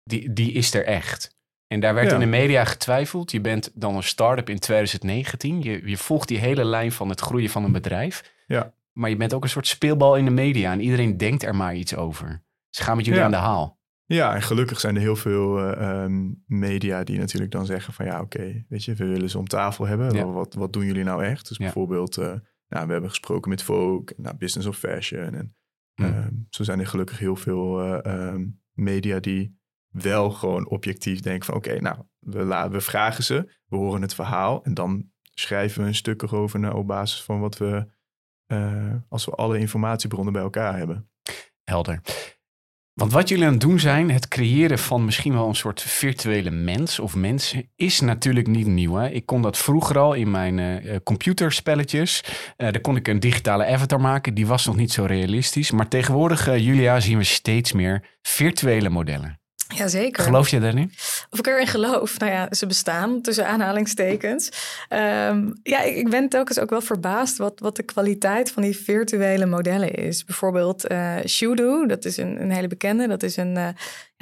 [0.04, 1.36] die, die is er echt.
[1.66, 2.14] En daar werd Ja.
[2.14, 3.30] in de media getwijfeld.
[3.30, 5.62] Je bent dan een start-up in 2019.
[5.62, 8.32] Je, je volgt die hele lijn van het groeien van een bedrijf.
[8.46, 8.74] Ja.
[8.92, 10.72] Maar je bent ook een soort speelbal in de media.
[10.72, 12.42] En iedereen denkt er maar iets over.
[12.70, 13.26] Ze gaan met jullie Ja.
[13.26, 13.80] aan de haal.
[14.12, 18.06] Ja, en gelukkig zijn er heel veel eh, ehm, media die natuurlijk dan zeggen van
[18.06, 20.14] ja, oké, weet je, we willen ze om tafel hebben.
[20.14, 20.24] Ja.
[20.24, 21.48] Wat, wat doen jullie nou echt?
[21.48, 21.64] Dus Ja.
[21.64, 22.34] bijvoorbeeld, eh,
[22.68, 25.34] nou, we hebben gesproken met Vogue, nou, Business of Fashion.
[25.34, 25.56] En
[25.94, 31.44] ehm, zo zijn er gelukkig heel veel eh, ehm, media die wel gewoon objectief denken
[31.44, 35.88] van oké, nou, we, we vragen ze, we horen het verhaal en dan schrijven we
[35.88, 37.86] een stuk erover naar, op basis van wat we,
[39.08, 41.10] als we alle informatiebronnen bij elkaar hebben.
[41.64, 42.00] Helder.
[42.94, 46.50] Want wat jullie aan het doen zijn, het creëren van misschien wel een soort virtuele
[46.50, 48.94] mens of mensen, is natuurlijk niet nieuw.
[48.94, 49.08] Hè?
[49.08, 52.24] Ik kon dat vroeger al in mijn eh, eh, computerspelletjes.
[52.56, 55.70] Eh daar kon ik een digitale avatar maken, die was nog niet zo realistisch.
[55.70, 59.41] Maar tegenwoordig, Julia, zien we steeds meer virtuele modellen.
[59.76, 60.22] Jazeker.
[60.22, 60.92] Geloof je daarin?
[61.30, 62.18] Of ik erin geloof.
[62.18, 64.50] Nou ja, ze bestaan tussen aanhalingstekens.
[64.88, 68.76] Ehm, ja, ik, ik ben telkens ook wel verbaasd wat, wat de kwaliteit van die
[68.76, 70.24] virtuele modellen is.
[70.24, 73.08] Bijvoorbeeld eh Shudu, dat is een, een hele bekende.
[73.08, 73.68] Dat is een, eh,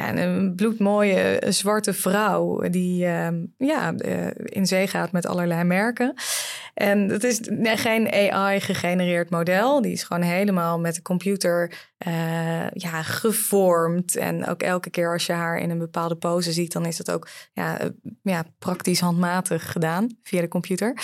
[0.00, 5.64] ja, een bloedmooie eh, zwarte vrouw die ehm, ja, eh, in zee gaat met allerlei
[5.64, 6.14] merken.
[6.74, 9.82] En het is nee, geen AI-gegenereerd model.
[9.82, 14.16] Die is gewoon helemaal met de computer eh, ja, gevormd.
[14.16, 17.10] En ook elke keer als je haar in een bepaalde pose ziet, dan is dat
[17.10, 17.78] ook ja,
[18.22, 20.96] ja, praktisch handmatig gedaan via de computer.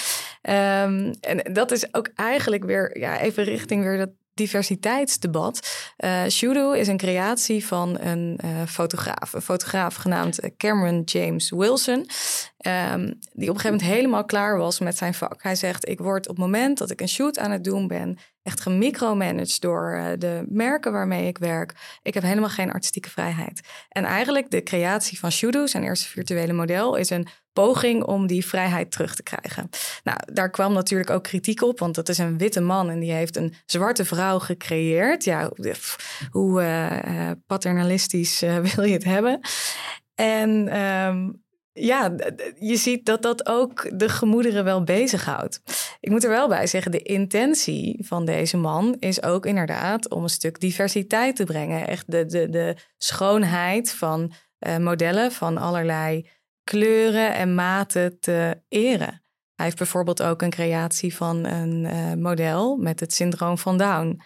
[0.43, 5.69] Ehm, en dat is ook eigenlijk weer ja, even richting weer dat diversiteitsdebat.
[5.97, 9.33] Eh Shudo is een creatie van een eh, fotograaf.
[9.33, 12.07] Een fotograaf genaamd eh, Cameron James Wilson.
[12.57, 15.43] ehm, die op een gegeven moment helemaal klaar was met zijn vak.
[15.43, 18.19] Hij zegt, ik word op het moment dat ik een shoot aan het doen ben...
[18.43, 21.75] echt gemicromanaged door de merken waarmee ik werk.
[22.03, 23.61] Ik heb helemaal geen artistieke vrijheid.
[23.89, 26.97] En eigenlijk de creatie van Shudo, zijn eerste virtuele model...
[26.97, 29.69] is een poging om die vrijheid terug te krijgen.
[30.05, 33.13] Nou, daar kwam natuurlijk ook kritiek op, want dat is een witte man en die
[33.13, 35.25] heeft een zwarte vrouw gecreëerd.
[35.25, 35.51] Ja,
[36.31, 39.41] hoe uh, paternalistisch uh, wil je het hebben?
[40.15, 42.15] En um, ja,
[42.59, 45.61] je ziet dat dat ook de gemoederen wel bezighoudt.
[46.01, 50.23] Ik moet er wel bij zeggen, de intentie van deze man is ook inderdaad om
[50.23, 51.87] een stuk diversiteit te brengen.
[51.87, 54.33] Echt de, de, de schoonheid van
[54.79, 56.29] modellen van allerlei
[56.71, 59.23] kleuren en maten te eren.
[59.55, 64.21] Hij heeft bijvoorbeeld ook een creatie van een uh, model met het syndroom van Down.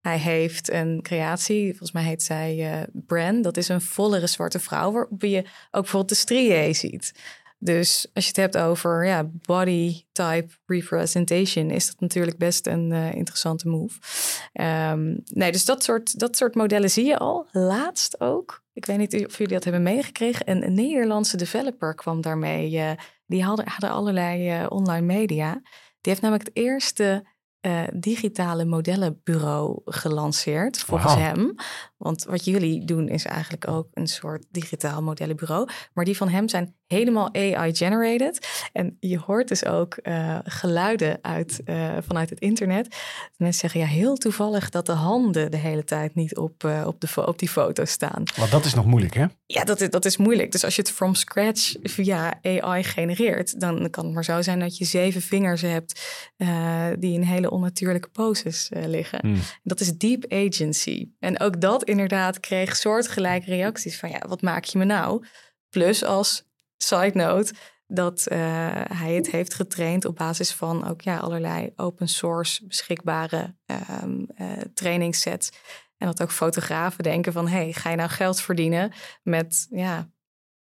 [0.00, 3.42] Hij heeft een creatie, volgens mij heet zij uh, Bran.
[3.42, 5.38] Dat is een vollere zwarte vrouw, waarop je
[5.70, 7.12] ook bijvoorbeeld de striae ziet.
[7.58, 12.90] Dus als je het hebt over ja, body type representation, is dat natuurlijk best een
[12.90, 13.98] uh, interessante move.
[14.52, 17.46] Um, nee, dus dat soort, dat soort modellen zie je al.
[17.52, 22.72] Laatst ook, ik weet niet of jullie dat hebben meegekregen, een, Nederlandse developer kwam daarmee.
[22.72, 22.90] Uh,
[23.26, 25.52] die hadden, hadden allerlei uh, online media.
[26.00, 27.26] Die heeft namelijk het eerste
[27.66, 31.22] uh, digitale modellenbureau gelanceerd, volgens wow.
[31.22, 31.54] hem.
[32.02, 35.68] Want wat jullie doen is eigenlijk ook een soort digitaal modellenbureau.
[35.92, 38.46] Maar die van hem zijn helemaal AI-generated.
[38.72, 42.96] En je hoort dus ook uh, geluiden uit, uh, vanuit het internet.
[43.36, 47.00] Mensen zeggen ja, heel toevallig dat de handen de hele tijd niet op, uh, op,
[47.00, 48.22] de op die foto staan.
[48.36, 49.26] Want dat is nog moeilijk, hè?
[49.46, 50.52] Ja, dat is, dat is moeilijk.
[50.52, 54.58] Dus als je het from scratch via AI genereert, dan kan het maar zo zijn
[54.58, 56.00] dat je zeven vingers hebt
[56.98, 59.18] die in hele onnatuurlijke poses liggen.
[59.22, 59.40] Hmm.
[59.62, 61.08] Dat is deep agency.
[61.18, 65.26] En ook dat inderdaad kreeg soortgelijke reacties van ja, wat maak je me nou?
[65.68, 66.44] Plus als
[66.76, 67.54] side note
[67.86, 68.38] dat uh,
[68.92, 73.54] hij het heeft getraind op basis van ook ja, allerlei open source beschikbare
[74.02, 75.50] um, uh, trainingssets.
[75.96, 80.10] En dat ook fotografen denken van hey, ga je nou geld verdienen met ja,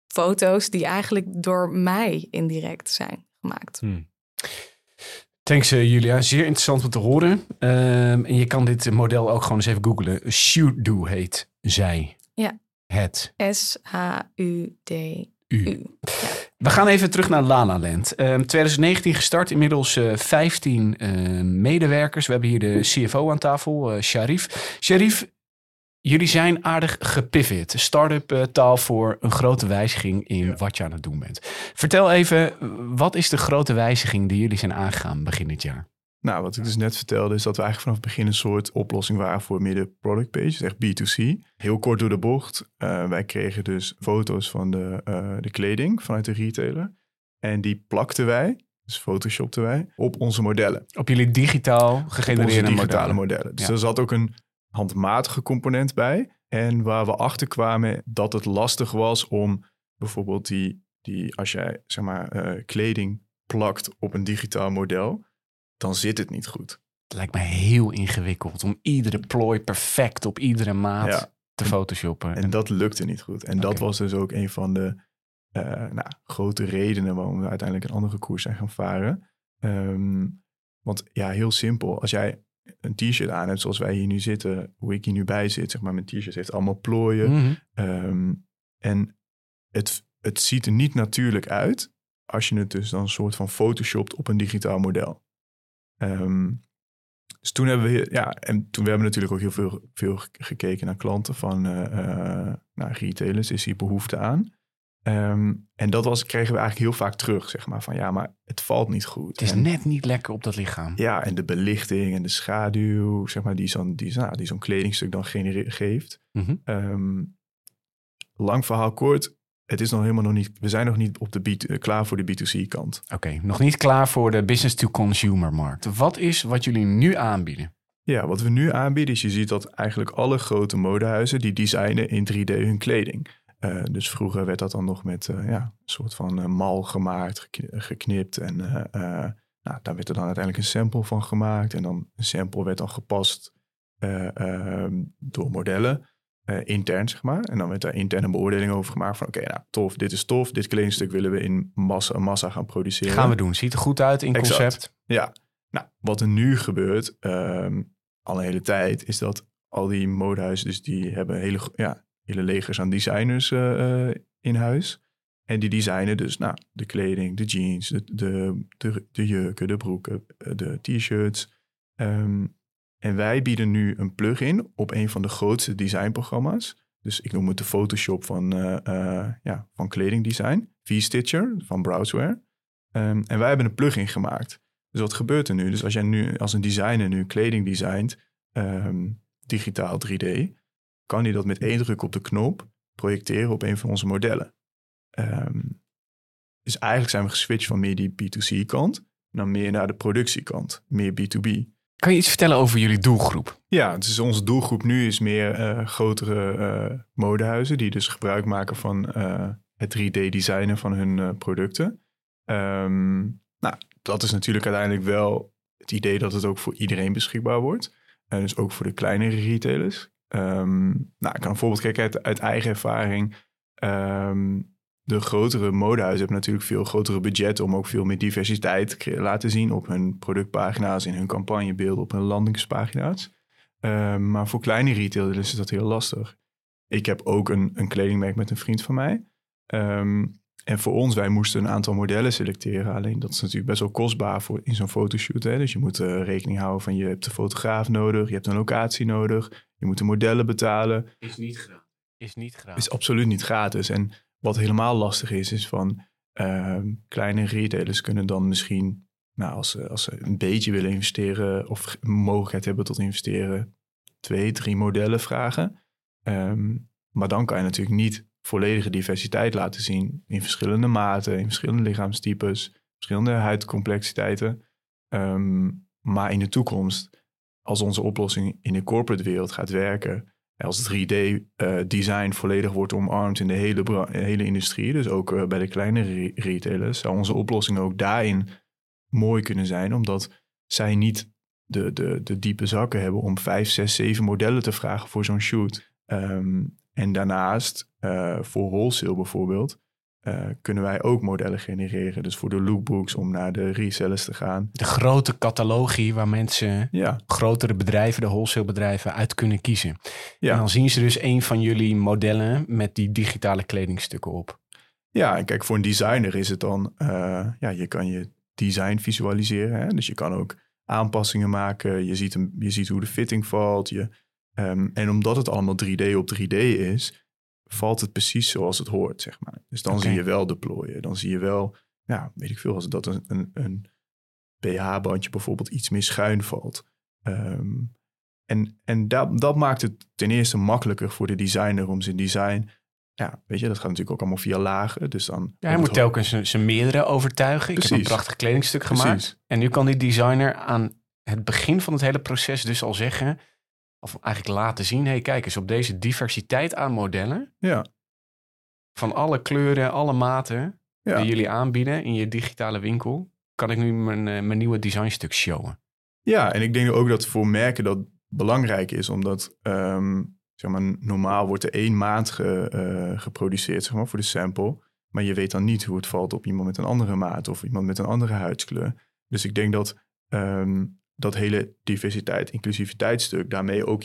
[0.08, 3.80] foto's die eigenlijk door mij indirect zijn gemaakt.
[3.80, 4.10] Hmm.
[5.52, 7.32] Thanks uh, Julia, zeer interessant om te horen.
[7.60, 10.32] Um, en je kan dit model ook gewoon eens even googlen.
[10.32, 12.18] Shudu heet zij.
[12.34, 12.60] Ja.
[12.88, 13.34] Het.
[13.38, 14.92] S-H-U-D.
[15.48, 15.86] U.
[16.58, 18.20] We gaan even terug naar Lala Land.
[18.20, 21.10] Um, 2019 gestart, inmiddels uh, 15 uh,
[21.42, 22.26] medewerkers.
[22.26, 24.78] We hebben hier de CFO aan tafel, uh, Sharif.
[24.80, 25.28] Sharif,
[26.02, 27.74] jullie zijn aardig gepivot.
[27.76, 30.56] Start-up uh, taal voor een grote wijziging in ja.
[30.56, 31.40] wat je aan het doen bent.
[31.74, 32.54] Vertel even,
[32.96, 35.90] wat is de grote wijziging die jullie zijn aangegaan begin dit jaar?
[36.22, 38.72] Nou, wat ik dus net vertelde is dat we eigenlijk vanaf het begin een soort
[38.72, 41.40] oplossing waren voor midden product pages, echt B2C.
[41.56, 42.72] Heel kort door de bocht.
[42.78, 46.94] Uh, wij kregen dus foto's van de, uh, de kleding vanuit de retailer.
[47.40, 50.86] En die plakten wij, dus photoshopten wij, op onze modellen.
[50.98, 53.16] Op jullie digitaal gegenereerde digitale modellen.
[53.16, 53.56] modellen.
[53.56, 53.72] Dus ja.
[53.72, 54.36] er zat ook een
[54.72, 56.36] handmatige component bij.
[56.48, 61.84] En waar we achter kwamen dat het lastig was om bijvoorbeeld die, die als jij
[61.86, 65.26] zeg maar uh, kleding plakt op een digitaal model
[65.82, 66.72] dan zit het niet goed.
[67.08, 71.32] Het lijkt me heel ingewikkeld om iedere plooi perfect op iedere maat ja.
[71.54, 72.36] te photoshoppen.
[72.36, 73.44] En, en dat lukte niet goed.
[73.44, 73.70] En okay.
[73.70, 75.02] dat was dus ook een van de
[75.52, 79.30] uh, nou, grote redenen waarom we uiteindelijk een andere koers zijn gaan varen.
[79.60, 80.44] Um,
[80.82, 82.02] want ja, heel simpel.
[82.02, 82.44] Als jij
[82.80, 85.71] een t-shirt aan hebt zoals wij hier nu zitten, hoe ik hier nu bij zit,
[85.71, 87.32] zeg maar, mijn t-shirt heeft allemaal plooien.
[87.32, 87.86] Mm -hmm.
[87.86, 88.47] um,
[88.78, 89.17] en
[89.69, 91.93] het, het ziet er niet natuurlijk uit
[92.26, 95.24] als je het dus dan een soort van photoshopt op een digitaal model.
[95.97, 96.69] Um,
[97.39, 100.86] dus toen hebben we, ja, en toen we hebben natuurlijk ook heel veel, veel gekeken
[100.86, 104.54] naar klanten van uh, uh, naar retailers, is hier behoefte aan.
[105.04, 108.36] Um, en dat was, kregen we eigenlijk heel vaak terug, zeg maar, van ja, maar
[108.46, 109.30] het valt niet goed.
[109.30, 110.94] Het is en, net niet lekker op dat lichaam.
[110.96, 114.60] Ja, en de belichting en de schaduw, zeg maar, die zo'n die, nou, die zo'n
[114.60, 116.20] kledingstuk dan geeft.
[116.32, 116.62] Mm -hmm.
[116.66, 117.38] um,
[118.36, 119.36] lang verhaal kort,
[119.66, 120.52] het is nog helemaal nog niet.
[120.60, 123.02] We zijn nog niet op de B, klaar voor de B2C-kant.
[123.04, 125.96] Oké, okay, nog niet klaar voor de business-to-consumer-markt.
[125.96, 127.74] Wat is wat jullie nu aanbieden?
[128.04, 132.10] Ja, wat we nu aanbieden is, je ziet dat eigenlijk alle grote modehuizen die designen
[132.10, 133.28] in 3D hun kleding.
[133.65, 136.82] Uh, dus vroeger werd dat dan nog met uh, ja, een soort van uh, mal
[136.84, 138.38] gemaakt, geknipt.
[138.38, 138.56] En
[139.63, 141.74] nou, daar werd er dan uiteindelijk een sample van gemaakt.
[141.74, 143.54] En dan een sample werd dan gepast
[144.00, 146.10] ehm, door modellen.
[146.63, 147.43] Intern, zeg maar.
[147.43, 149.28] En dan werd daar intern een beoordeling over gemaakt van...
[149.28, 150.52] oké, okay, nou, tof, dit is tof.
[150.52, 153.13] Dit kledingstuk willen we in massa, massa gaan produceren.
[153.13, 153.56] Gaan we doen.
[153.56, 154.62] Ziet er goed uit in exact.
[154.62, 154.95] concept.
[155.06, 155.34] Ja.
[155.69, 159.08] Nou, wat er nu gebeurt, um, al een hele tijd...
[159.08, 163.60] is dat al die modehuizen, dus die hebben hele, ja, hele legers aan designers uh,
[163.60, 165.04] uh, in huis.
[165.46, 169.78] En die designen dus nou, de kleding, de jeans, de, de, de, de jurken, de
[169.78, 171.60] broeken, de t-shirts...
[171.96, 172.60] Um,
[172.98, 176.78] en wij bieden nu een plugin op een van de grootste designprogramma's.
[177.02, 178.50] Dus ik noem het de Photoshop van,
[179.44, 180.70] ja, van kledingdesign.
[180.84, 182.41] V-Stitcher van Browseware.
[182.91, 184.62] Ehm, en wij hebben een plugin gemaakt.
[184.91, 185.70] Dus wat gebeurt er nu?
[185.70, 188.17] Dus als jij nu als een designer nu kleding designt,
[188.52, 189.10] ehm,
[189.46, 190.54] digitaal 3D,
[191.12, 194.54] kan hij dat met één druk op de knop projecteren op een van onze modellen.
[195.10, 195.60] Ehm,
[196.63, 201.12] dus eigenlijk zijn we geswitcht van meer die B2C-kant naar meer naar de productiekant, meer
[201.12, 201.50] B2B.
[201.95, 203.62] Kan je iets vertellen over jullie doelgroep?
[203.67, 208.76] Ja, dus onze doelgroep nu is meer uh, grotere uh, modehuizen die dus gebruik maken
[208.76, 212.02] van uh, het 3D-designen van hun producten.
[212.45, 217.60] Um, nou, dat is natuurlijk uiteindelijk wel het idee dat het ook voor iedereen beschikbaar
[217.60, 217.95] wordt.
[218.28, 220.11] En dus ook voor de kleinere retailers.
[220.36, 223.36] Um, nou, ik kan een voorbeeld kijken uit, eigen ervaring.
[223.84, 229.22] Um, de grotere modehuizen hebben natuurlijk veel grotere budgetten om ook veel meer diversiteit te
[229.22, 233.34] laten zien op hun productpagina's, in hun campagnebeelden, op hun landingspagina's.
[233.80, 236.38] Um, maar voor kleine retailers is dat heel lastig.
[236.88, 239.26] Ik heb ook een, een kledingmerk met een vriend van mij.
[240.63, 242.93] En voor ons, wij moesten een aantal modellen selecteren.
[242.93, 245.43] Alleen dat is natuurlijk best wel kostbaar voor in zo'n fotoshoot.
[245.43, 245.58] Hè?
[245.58, 248.56] Dus je moet uh, rekening houden van je hebt de fotograaf nodig, je hebt een
[248.56, 251.08] locatie nodig, je moet de modellen betalen.
[251.19, 251.80] Is niet gratis.
[252.17, 252.86] Is niet gratis.
[252.86, 253.89] Is absoluut niet gratis.
[253.89, 256.02] En wat helemaal lastig is, is van
[256.34, 261.69] uh, kleine retailers kunnen dan misschien, nou, als, ze, als ze een beetje willen investeren
[261.69, 263.76] of mogelijkheid hebben tot investeren,
[264.19, 265.84] twee, drie modellen vragen.
[266.24, 271.46] Um, maar dan kan je natuurlijk niet volledige diversiteit laten zien in verschillende maten, in
[271.46, 274.66] verschillende lichaamstypes, verschillende huidcomplexiteiten.
[275.10, 277.24] Um, maar in de toekomst,
[277.62, 283.40] als onze oplossing in de corporate wereld gaat werken, als 3D-design uh, volledig wordt omarmd
[283.40, 287.78] in de hele, hele industrie, dus ook uh, bij de kleine retailers, zou onze oplossing
[287.78, 288.48] ook daarin
[289.10, 291.32] mooi kunnen zijn, omdat zij niet
[291.64, 295.42] de, de, de diepe zakken hebben om vijf, zes, zeven modellen te vragen voor zo'n
[295.42, 295.92] shoot.
[296.06, 299.80] Um, en daarnaast, uh, voor wholesale bijvoorbeeld,
[300.24, 302.24] uh, kunnen wij ook modellen genereren.
[302.24, 304.70] Dus voor de lookbooks om naar de resellers te gaan.
[304.72, 307.20] De grote catalogie waar mensen, ja.
[307.26, 309.98] grotere bedrijven, de wholesale bedrijven, uit kunnen kiezen.
[310.40, 310.52] Ja.
[310.52, 314.60] En dan zien ze dus een van jullie modellen met die digitale kledingstukken op.
[315.10, 318.98] Ja, en kijk, voor een designer is het dan, uh, ja, je kan je design
[318.98, 319.80] visualiseren.
[319.80, 319.88] Hè?
[319.88, 322.06] Dus je kan ook aanpassingen maken.
[322.06, 323.90] Je ziet, een, je ziet hoe de fitting valt.
[323.90, 324.10] Je,
[324.56, 327.26] um, en omdat het allemaal 3D op 3D is,
[327.64, 329.64] valt het precies zoals het hoort, zeg maar.
[329.70, 331.02] Dus dan zie je wel deployen.
[331.02, 333.86] Dan zie je wel, ja, weet ik veel, als dat een, een, een
[334.60, 336.84] BH-bandje bijvoorbeeld iets meer schuin valt.
[337.22, 337.70] Ehm,
[338.46, 342.70] en en dat, dat maakt het ten eerste makkelijker voor de designer om zijn design...
[343.14, 345.10] Ja, weet je, dat gaat natuurlijk ook allemaal via lagen.
[345.10, 347.76] Dus dan Ja, hij moet telkens zijn- meerdere overtuigen.
[347.76, 349.10] Ik heb een prachtig kledingstuk gemaakt.
[349.10, 349.38] Precies.
[349.48, 353.40] En nu kan die designer aan het begin van het hele proces dus al zeggen...
[354.04, 355.04] of eigenlijk laten zien...
[355.04, 357.54] hé, hey, kijk eens, op deze diversiteit aan modellen...
[357.58, 357.86] Ja,
[358.94, 360.80] van alle kleuren, alle maten...
[361.02, 361.18] ja.
[361.18, 363.32] die jullie aanbieden in je digitale winkel...
[363.56, 365.80] kan ik nu mijn, eh, mijn nieuwe designstuk showen.
[366.22, 370.24] Ja, en ik denk ook dat voor merken dat belangrijk is, omdat ehm,
[370.56, 374.90] zeg maar, normaal wordt er één maand ge- eh, geproduceerd zeg maar, voor de sample.
[375.08, 377.64] Maar je weet dan niet hoe het valt op iemand met een andere maat of
[377.64, 379.08] iemand met een andere huidskleur.
[379.28, 380.86] Dus ik denk dat ehm,
[381.22, 384.04] dat hele diversiteit, inclusiviteitsstuk daarmee ook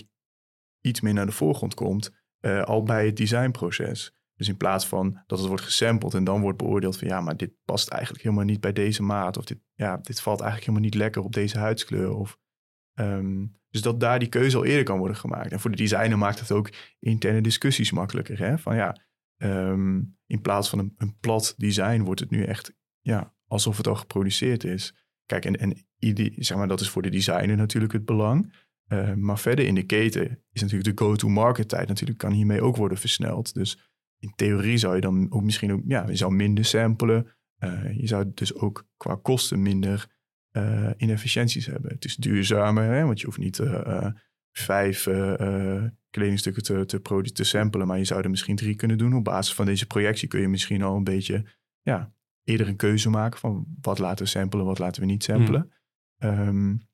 [0.80, 4.14] iets meer naar de voorgrond komt, eh, al bij het designproces.
[4.36, 7.36] Dus in plaats van dat het wordt gesampled en dan wordt beoordeeld van ja, maar
[7.36, 9.36] dit past eigenlijk helemaal niet bij deze maat.
[9.36, 12.14] Of dit, ja, dit valt eigenlijk helemaal niet lekker op deze huidskleur.
[12.14, 12.38] Of,
[12.94, 15.52] ehm, dus dat daar die keuze al eerder kan worden gemaakt.
[15.52, 18.38] En voor de designer maakt het ook interne discussies makkelijker.
[18.38, 18.58] Hè?
[18.58, 18.96] Van ja,
[19.36, 23.86] ehm, in plaats van een, een plat design wordt het nu echt ja, alsof het
[23.86, 25.05] al geproduceerd is.
[25.26, 25.86] Kijk, en, en
[26.36, 28.64] zeg maar, dat is voor de designer natuurlijk het belang.
[28.88, 32.76] Uh, maar verder in de keten is natuurlijk de go-to-market tijd natuurlijk kan hiermee ook
[32.76, 33.54] worden versneld.
[33.54, 33.78] Dus
[34.18, 37.26] in theorie zou je dan ook misschien ook, ja, je zou minder samplen.
[37.58, 40.06] Uh, je zou dus ook qua kosten minder
[40.52, 41.90] uh, inefficiënties hebben.
[41.90, 43.60] Het is duurzamer, hè, want je hoeft niet
[44.52, 45.08] vijf
[46.10, 49.14] kledingstukken te, te, te samplen, maar je zou er misschien drie kunnen doen.
[49.14, 51.44] Op basis van deze projectie kun je misschien al een beetje
[51.80, 52.14] ja,
[52.46, 55.72] eerder een keuze maken van wat laten we samplen, wat laten we niet samplen.
[56.18, 56.48] Hmm.
[56.48, 56.88] Um,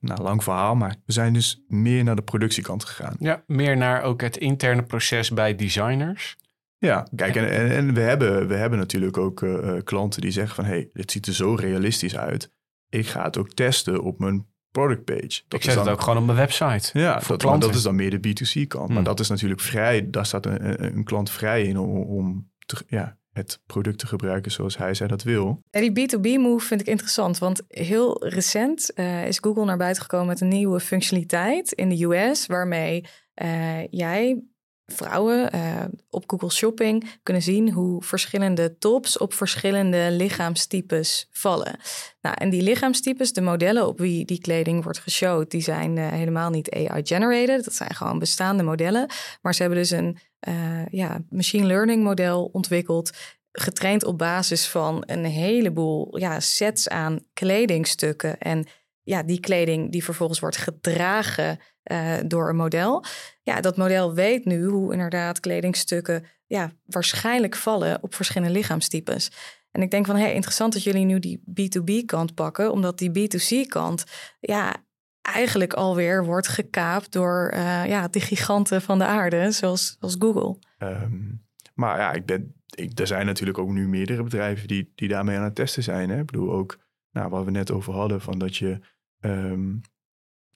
[0.00, 3.16] nou, lang verhaal, maar we zijn dus meer naar de productiekant gegaan.
[3.18, 6.36] Ja, meer naar ook het interne proces bij designers.
[6.78, 10.54] Ja, kijk, en, en, en we, hebben, we hebben natuurlijk ook uh, klanten die zeggen
[10.54, 10.64] van...
[10.64, 12.50] hé, hey, dit ziet er zo realistisch uit.
[12.88, 15.42] Ik ga het ook testen op mijn product page.
[15.48, 16.98] Dat ik zet dan, het ook gewoon op mijn website.
[16.98, 18.84] Ja, dat, maar dat is dan meer de B2C-kant.
[18.84, 18.94] Hmm.
[18.94, 22.84] Maar dat is natuurlijk vrij, daar staat een, een klant vrij in om, om te,
[22.86, 25.62] ja, het product te gebruiken zoals hij zij dat wil.
[25.70, 30.40] Die B2B-move vind ik interessant, want heel recent uh, is Google naar buiten gekomen met
[30.40, 33.04] een nieuwe functionaliteit in de US, waarmee
[33.42, 34.42] uh, jij
[34.86, 41.78] vrouwen uh, op Google Shopping kunnen zien hoe verschillende tops op verschillende lichaamstypes vallen.
[42.20, 46.50] Nou, en die lichaamstypes, de modellen op wie die kleding wordt geshowd, die zijn helemaal
[46.50, 47.64] niet AI-generated.
[47.64, 49.06] Dat zijn gewoon bestaande modellen.
[49.42, 50.18] Maar ze hebben dus een
[50.48, 53.10] uh, ja, machine learning model ontwikkeld
[53.52, 58.38] getraind op basis van een heleboel ja, sets aan kledingstukken.
[58.38, 58.66] En
[59.02, 63.04] ja, die kleding die vervolgens wordt gedragen uh, door een model.
[63.42, 69.30] Ja, dat model weet nu hoe inderdaad kledingstukken ja, waarschijnlijk vallen op verschillende lichaamstypes.
[69.70, 73.10] En ik denk van, hé, hey, interessant dat jullie nu die B2B-kant pakken, omdat die
[73.10, 74.04] B2C-kant,
[74.40, 74.76] ja,
[75.24, 80.58] eigenlijk alweer wordt gekaapt door uh, ja, de giganten van de aarde, zoals, zoals Google.
[80.78, 81.42] Um,
[81.74, 82.54] maar ja, ik ben,
[82.94, 86.10] er zijn natuurlijk ook nu meerdere bedrijven die, die daarmee aan het testen zijn.
[86.10, 86.20] Hè?
[86.20, 86.78] Ik bedoel ook,
[87.10, 88.80] nou, wat we net over hadden, van dat je,
[89.20, 89.80] um,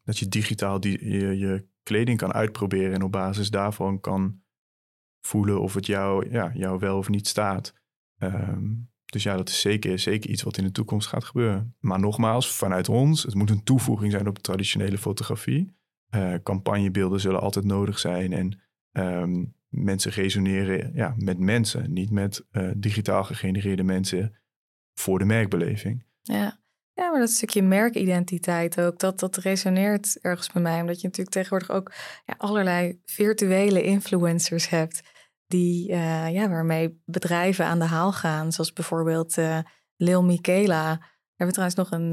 [0.05, 4.43] dat je digitaal die, je, je kleding kan uitproberen en op basis daarvan kan
[5.21, 7.75] voelen of het jou, ja, jou wel of niet staat.
[8.19, 11.75] Um, dus ja, dat is zeker, zeker iets wat in de toekomst gaat gebeuren.
[11.81, 15.77] Maar nogmaals, vanuit ons, het moet een toevoeging zijn op de traditionele fotografie.
[16.15, 18.61] Uh, campagnebeelden zullen altijd nodig zijn en
[18.93, 24.37] um, mensen resoneren ja, met mensen, niet met uh, digitaal gegenereerde mensen
[24.95, 26.05] voor de merkbeleving.
[26.23, 26.61] Ja.
[26.93, 30.81] ja, maar dat stukje merkidentiteit ook, dat, dat resoneert ergens bij mij.
[30.81, 31.93] Omdat je natuurlijk tegenwoordig ook
[32.27, 35.03] ja, allerlei virtuele influencers hebt.
[35.49, 38.53] Die, uh, ja, waarmee bedrijven aan de haal gaan.
[38.53, 39.59] Zoals bijvoorbeeld uh,
[39.97, 40.85] Lil Michaela.
[40.85, 42.13] Daar hebben we trouwens nog een,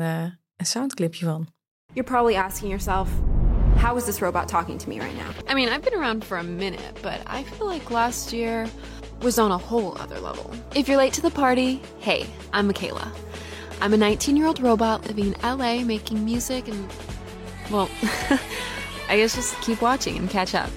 [0.55, 1.47] een soundclipje van.
[1.93, 3.09] You're probably asking yourself...
[3.81, 5.49] How is this robot talking to me right now?
[5.49, 8.67] I mean, I've been around for a minute, but I feel like last year
[9.21, 10.51] was on a whole other level.
[10.73, 13.11] If you're late to the party, hey, I'm Michaela.
[13.81, 16.87] I'm a 19 year old robot living in LA making music and,
[17.69, 17.89] well,
[19.09, 20.69] I guess just keep watching and catch up.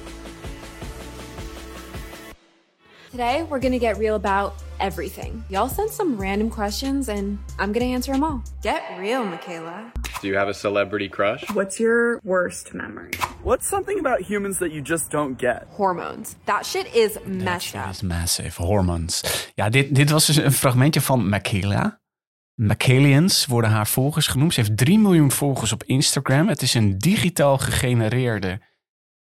[3.18, 5.42] Today, we're gonna get real about everything.
[5.48, 8.42] Y'all sent some random questions and I'm gonna answer them all.
[8.62, 9.92] Get real, Michaela.
[10.20, 11.44] Do you have a celebrity crush?
[11.52, 13.10] What's your worst memory?
[13.42, 15.66] What's something about humans that you just don't get?
[15.76, 16.36] Hormones.
[16.44, 17.90] That shit is messed That up.
[17.90, 18.62] is massive.
[18.62, 19.22] Hormones.
[19.54, 22.00] Ja, dit, dit was dus een fragmentje van Michaela.
[22.54, 24.54] Michaelians worden haar volgers genoemd.
[24.54, 26.48] Ze heeft 3 miljoen volgers op Instagram.
[26.48, 28.60] Het is een digitaal gegenereerde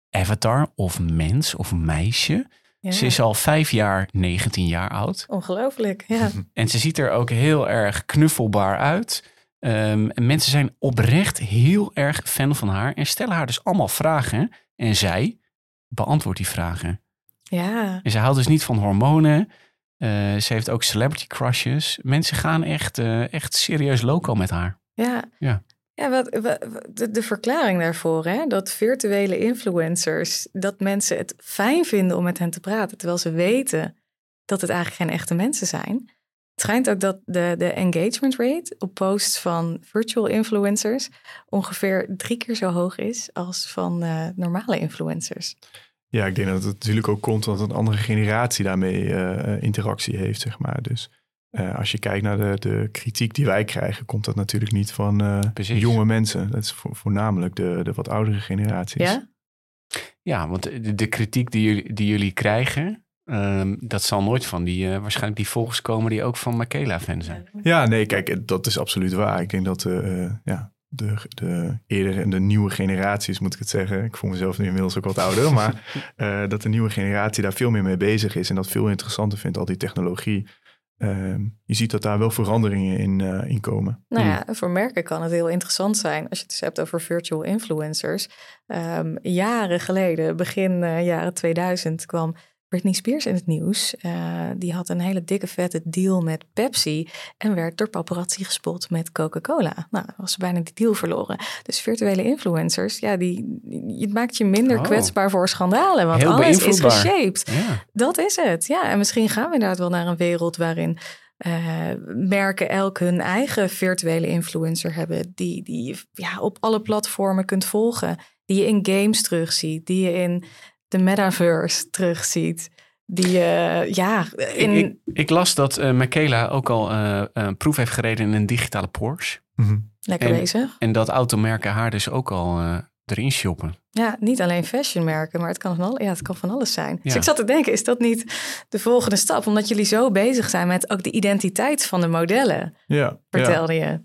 [0.09, 2.47] avatar of mens of meisje.
[2.83, 2.91] Ja.
[2.91, 5.25] Ze is al vijf jaar 19 jaar oud.
[5.27, 6.29] Ongelooflijk, ja.
[6.53, 9.31] En ze ziet er ook heel erg knuffelbaar uit.
[9.59, 13.87] Um, en mensen zijn oprecht heel erg fan van haar en stellen haar dus allemaal
[13.87, 14.51] vragen.
[14.75, 15.37] En zij
[15.87, 17.01] beantwoordt die vragen.
[17.43, 17.99] Ja.
[18.03, 19.47] En ze houdt dus niet van hormonen.
[19.97, 20.09] Uh,
[20.39, 21.99] ze heeft ook celebrity crushes.
[22.01, 24.79] Mensen gaan echt, uh, echt serieus loco met haar.
[24.93, 25.23] Ja.
[25.39, 25.63] Ja.
[25.95, 26.25] Ja, wat,
[27.11, 28.45] de, verklaring daarvoor, hè?
[28.47, 33.31] dat virtuele influencers, dat mensen het fijn vinden om met hen te praten, terwijl ze
[33.31, 33.97] weten
[34.45, 35.95] dat het eigenlijk geen echte mensen zijn.
[36.53, 41.09] Het schijnt ook dat de, de engagement rate op posts van virtual influencers
[41.49, 45.55] ongeveer drie keer zo hoog is als van uh, normale influencers.
[46.07, 50.17] Ja, ik denk dat het natuurlijk ook komt omdat een andere generatie daarmee uh, interactie
[50.17, 50.81] heeft, zeg maar.
[50.81, 51.09] Dus
[51.59, 54.91] uh, als je kijkt naar de, de kritiek die wij krijgen, komt dat natuurlijk niet
[54.91, 56.51] van uh, jonge mensen.
[56.51, 59.01] Dat is vo voornamelijk de, de wat oudere generaties.
[59.01, 59.29] Ja,
[60.21, 64.63] ja want de, de kritiek die jullie, die jullie krijgen, um, dat zal nooit van
[64.63, 67.49] die, uh, waarschijnlijk die volgers komen die ook van Michaela-fan zijn.
[67.63, 69.41] Ja, nee, kijk, dat is absoluut waar.
[69.41, 69.85] Ik denk dat
[70.43, 74.03] ja, de, de eerder en de nieuwe generaties, moet ik het zeggen.
[74.03, 75.83] Ik voel mezelf nu inmiddels ook wat ouder, maar
[76.17, 79.37] uh, dat de nieuwe generatie daar veel meer mee bezig is en dat veel interessanter
[79.37, 80.47] vindt, al die technologie.
[81.03, 84.05] Uh, je ziet dat daar wel veranderingen in, uh, in komen.
[84.09, 87.01] Nou ja, voor merken kan het heel interessant zijn als je het dus hebt over
[87.01, 88.29] virtual influencers.
[88.67, 92.35] Um, jaren geleden, begin uh, jaren 2000, kwam
[92.73, 93.95] Britney Spears in het nieuws.
[94.01, 94.11] Uh,
[94.57, 97.07] die had een hele dikke vette deal met Pepsi
[97.37, 99.87] en werd door paparazzi gespot met Coca-Cola.
[99.91, 101.39] Nou, was ze bijna die deal verloren.
[101.63, 103.59] Dus virtuele influencers, ja, die,
[103.99, 104.83] het maakt je minder oh.
[104.83, 107.49] kwetsbaar voor schandalen, want Heel alles is geshaped.
[107.51, 107.83] Ja.
[107.91, 108.65] Dat is het.
[108.65, 110.97] Ja, en misschien gaan we inderdaad wel naar een wereld waarin
[111.37, 111.53] uh,
[112.15, 117.65] merken elk hun eigen virtuele influencer hebben, die, die je ja, op alle platformen kunt
[117.65, 120.43] volgen, die je in games terugziet, die je in
[120.97, 122.69] de metaverse terugziet.
[123.05, 124.25] Die, uh, ja,
[124.55, 124.71] in...
[124.71, 128.33] ik, ik, ik, las dat uh, Michaela ook al uh, een proef heeft gereden in
[128.33, 129.39] een digitale Porsche.
[129.55, 129.91] Mm -hmm.
[130.01, 130.75] Lekker en, bezig.
[130.79, 132.61] En dat automerken haar dus ook al
[133.05, 133.75] erin shoppen.
[133.89, 136.95] Ja, niet alleen fashionmerken, maar het kan van, al, ja, het kan van alles zijn.
[136.95, 136.99] Ja.
[137.03, 138.33] Dus ik zat te denken, is dat niet
[138.69, 139.47] de volgende stap?
[139.47, 143.85] Omdat jullie zo bezig zijn met ook de identiteit van de modellen, ja, vertelde ja.
[143.85, 144.01] je.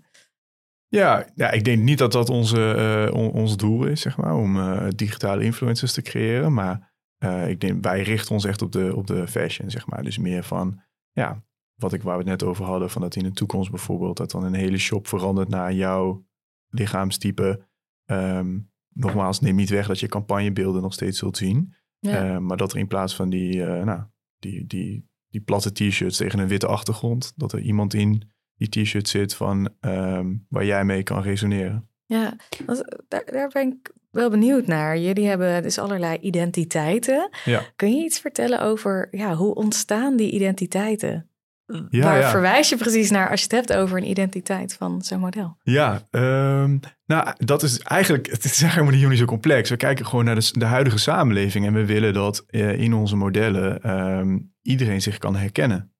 [0.91, 4.35] Ja, ja, ik denk niet dat dat onze, uh, on, ons doel is, zeg maar,
[4.35, 6.53] om uh, digitale influencers te creëren.
[6.53, 6.87] Maar
[7.19, 10.03] Eh, ik denk, wij richten ons echt op de, op de fashion, zeg maar.
[10.03, 10.81] Dus meer van,
[11.11, 11.43] ja,
[11.75, 14.31] wat ik waar we het net over hadden, van dat in de toekomst bijvoorbeeld, dat
[14.31, 16.25] dan een hele shop verandert naar jouw
[16.69, 17.67] lichaamstype.
[18.05, 18.59] Ehm,
[18.93, 21.73] nogmaals, neem niet weg dat je campagnebeelden nog steeds zult zien.
[21.99, 22.33] Ja.
[22.33, 24.03] Eh, maar dat er in plaats van die, eh, nou,
[24.37, 29.07] die, die, die platte t-shirts tegen een witte achtergrond, dat er iemand in die t-shirt
[29.07, 31.87] zit van ehm, waar jij mee kan resoneren.
[32.05, 32.35] Ja,
[33.07, 34.97] daar, daar ben ik wel benieuwd naar.
[34.97, 37.29] Jullie hebben dus allerlei identiteiten.
[37.45, 37.63] Ja.
[37.75, 41.29] Kun je iets vertellen over ja, hoe ontstaan die identiteiten?
[41.89, 42.29] Ja, Waar ja.
[42.29, 45.57] verwijs je precies naar als je het hebt over een identiteit van zo'n model?
[45.63, 49.69] Ja, ehm, nou, dat is eigenlijk, het is eigenlijk helemaal niet zo complex.
[49.69, 53.15] We kijken gewoon naar de, de huidige samenleving en we willen dat eh, in onze
[53.15, 55.93] modellen ehm, iedereen zich kan herkennen.